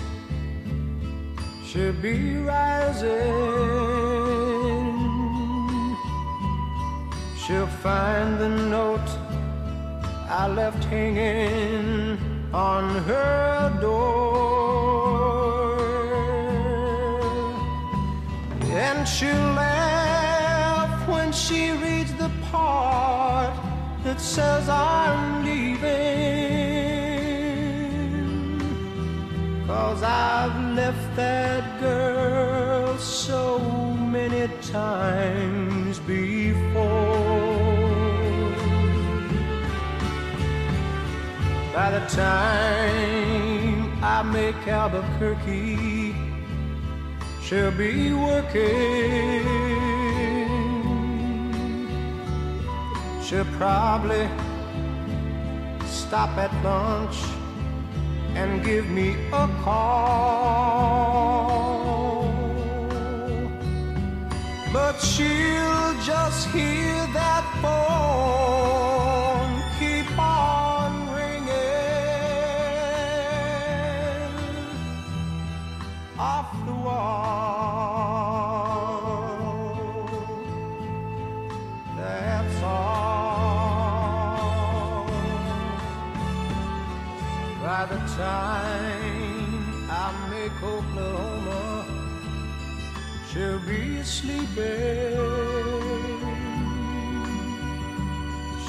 [1.63, 3.09] she'll be rising.
[7.37, 9.09] She'll find the note
[10.41, 12.17] I left hanging
[12.51, 14.23] on her door.
[18.85, 23.53] And she'll laugh when she reads the part
[24.03, 24.82] that says I'm
[29.85, 33.59] Cause I've left that girl so
[34.15, 37.19] many times before.
[41.73, 46.15] By the time I make Albuquerque,
[47.43, 49.43] she'll be working.
[53.21, 54.29] She'll probably
[55.85, 57.17] stop at lunch
[58.35, 61.03] and give me a call.
[64.71, 68.82] But she'll just hear that phone
[93.33, 95.17] she'll be sleeping.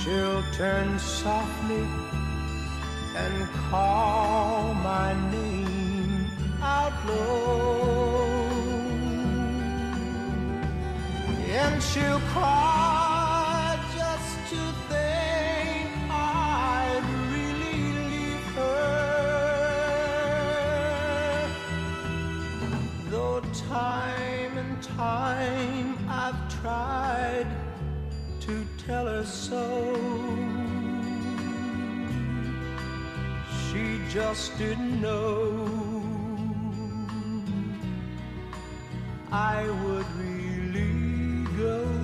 [0.00, 1.86] She'll turn softly
[3.16, 6.30] and call my name
[6.62, 8.54] out low.
[11.64, 12.93] And she'll cry
[28.86, 29.94] tell her so.
[33.64, 36.04] She just didn't know
[39.32, 42.03] I would really go.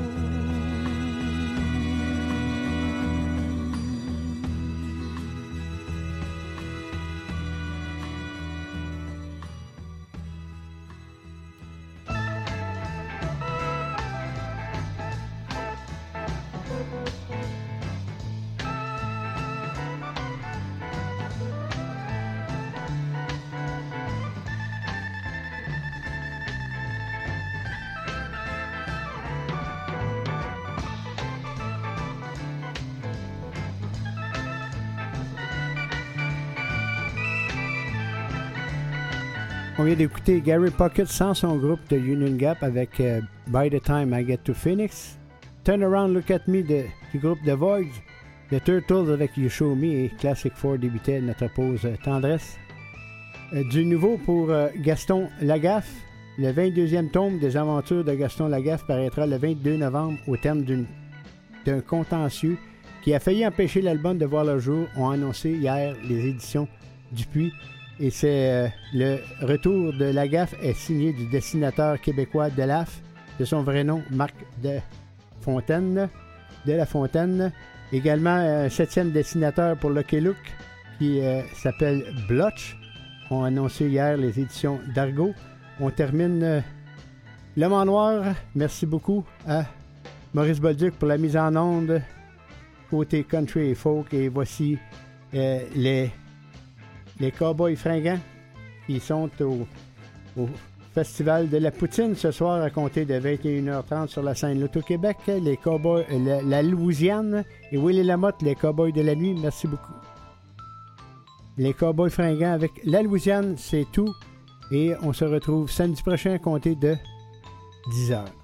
[39.97, 44.25] D'écouter Gary Pocket sans son groupe de Union Gap avec euh, By the Time I
[44.27, 45.19] Get to Phoenix.
[45.65, 47.91] Turn Around Look at Me du groupe The Voids.
[48.51, 52.57] The Turtles avec You Show Me et Classic 4 débutait notre pause euh, tendresse.
[53.53, 55.93] Euh, du nouveau pour Gaston Lagaffe.
[56.39, 60.65] Le 22e tome des aventures de Gaston Lagaffe paraîtra le 22 novembre au terme
[61.67, 62.57] d'un contentieux
[63.03, 66.69] qui a failli empêcher l'album de voir le jour, ont annoncé hier les éditions
[67.13, 67.53] Dupuis.
[68.01, 73.01] Et c'est euh, le retour de Lagaffe est signé du dessinateur québécois Delaf,
[73.39, 74.79] de son vrai nom Marc de
[75.43, 76.09] Fontaine,
[76.67, 77.53] de la Fontaine.
[77.93, 80.37] Également un septième dessinateur pour Lucky Luke
[80.99, 82.77] qui euh, s'appelle Blotch,
[83.31, 85.35] ont annoncé hier les éditions d'Argo.
[85.79, 86.61] On termine euh,
[87.57, 88.35] Le Mans Noir.
[88.55, 89.65] Merci beaucoup à
[90.35, 92.01] Maurice Bolduc pour la mise en onde
[92.91, 94.13] côté country et folk.
[94.13, 94.79] Et voici
[95.35, 96.11] euh, les,
[97.21, 98.19] les Cowboys fringants
[98.87, 99.67] qui sont au,
[100.93, 105.19] Festival de la Poutine ce soir à compter de 21h30 sur la scène Loto-Québec.
[105.29, 109.37] Les Cowboys, la, la Louisiane et Willy Lamotte, les Cowboys de la nuit.
[109.41, 109.93] Merci beaucoup.
[111.59, 114.13] Les Cowboys fringants avec la Louisiane, c'est tout.
[114.73, 116.97] Et on se retrouve samedi prochain à compter de
[117.93, 118.17] 10h.
[118.17, 118.40] La Louisiane.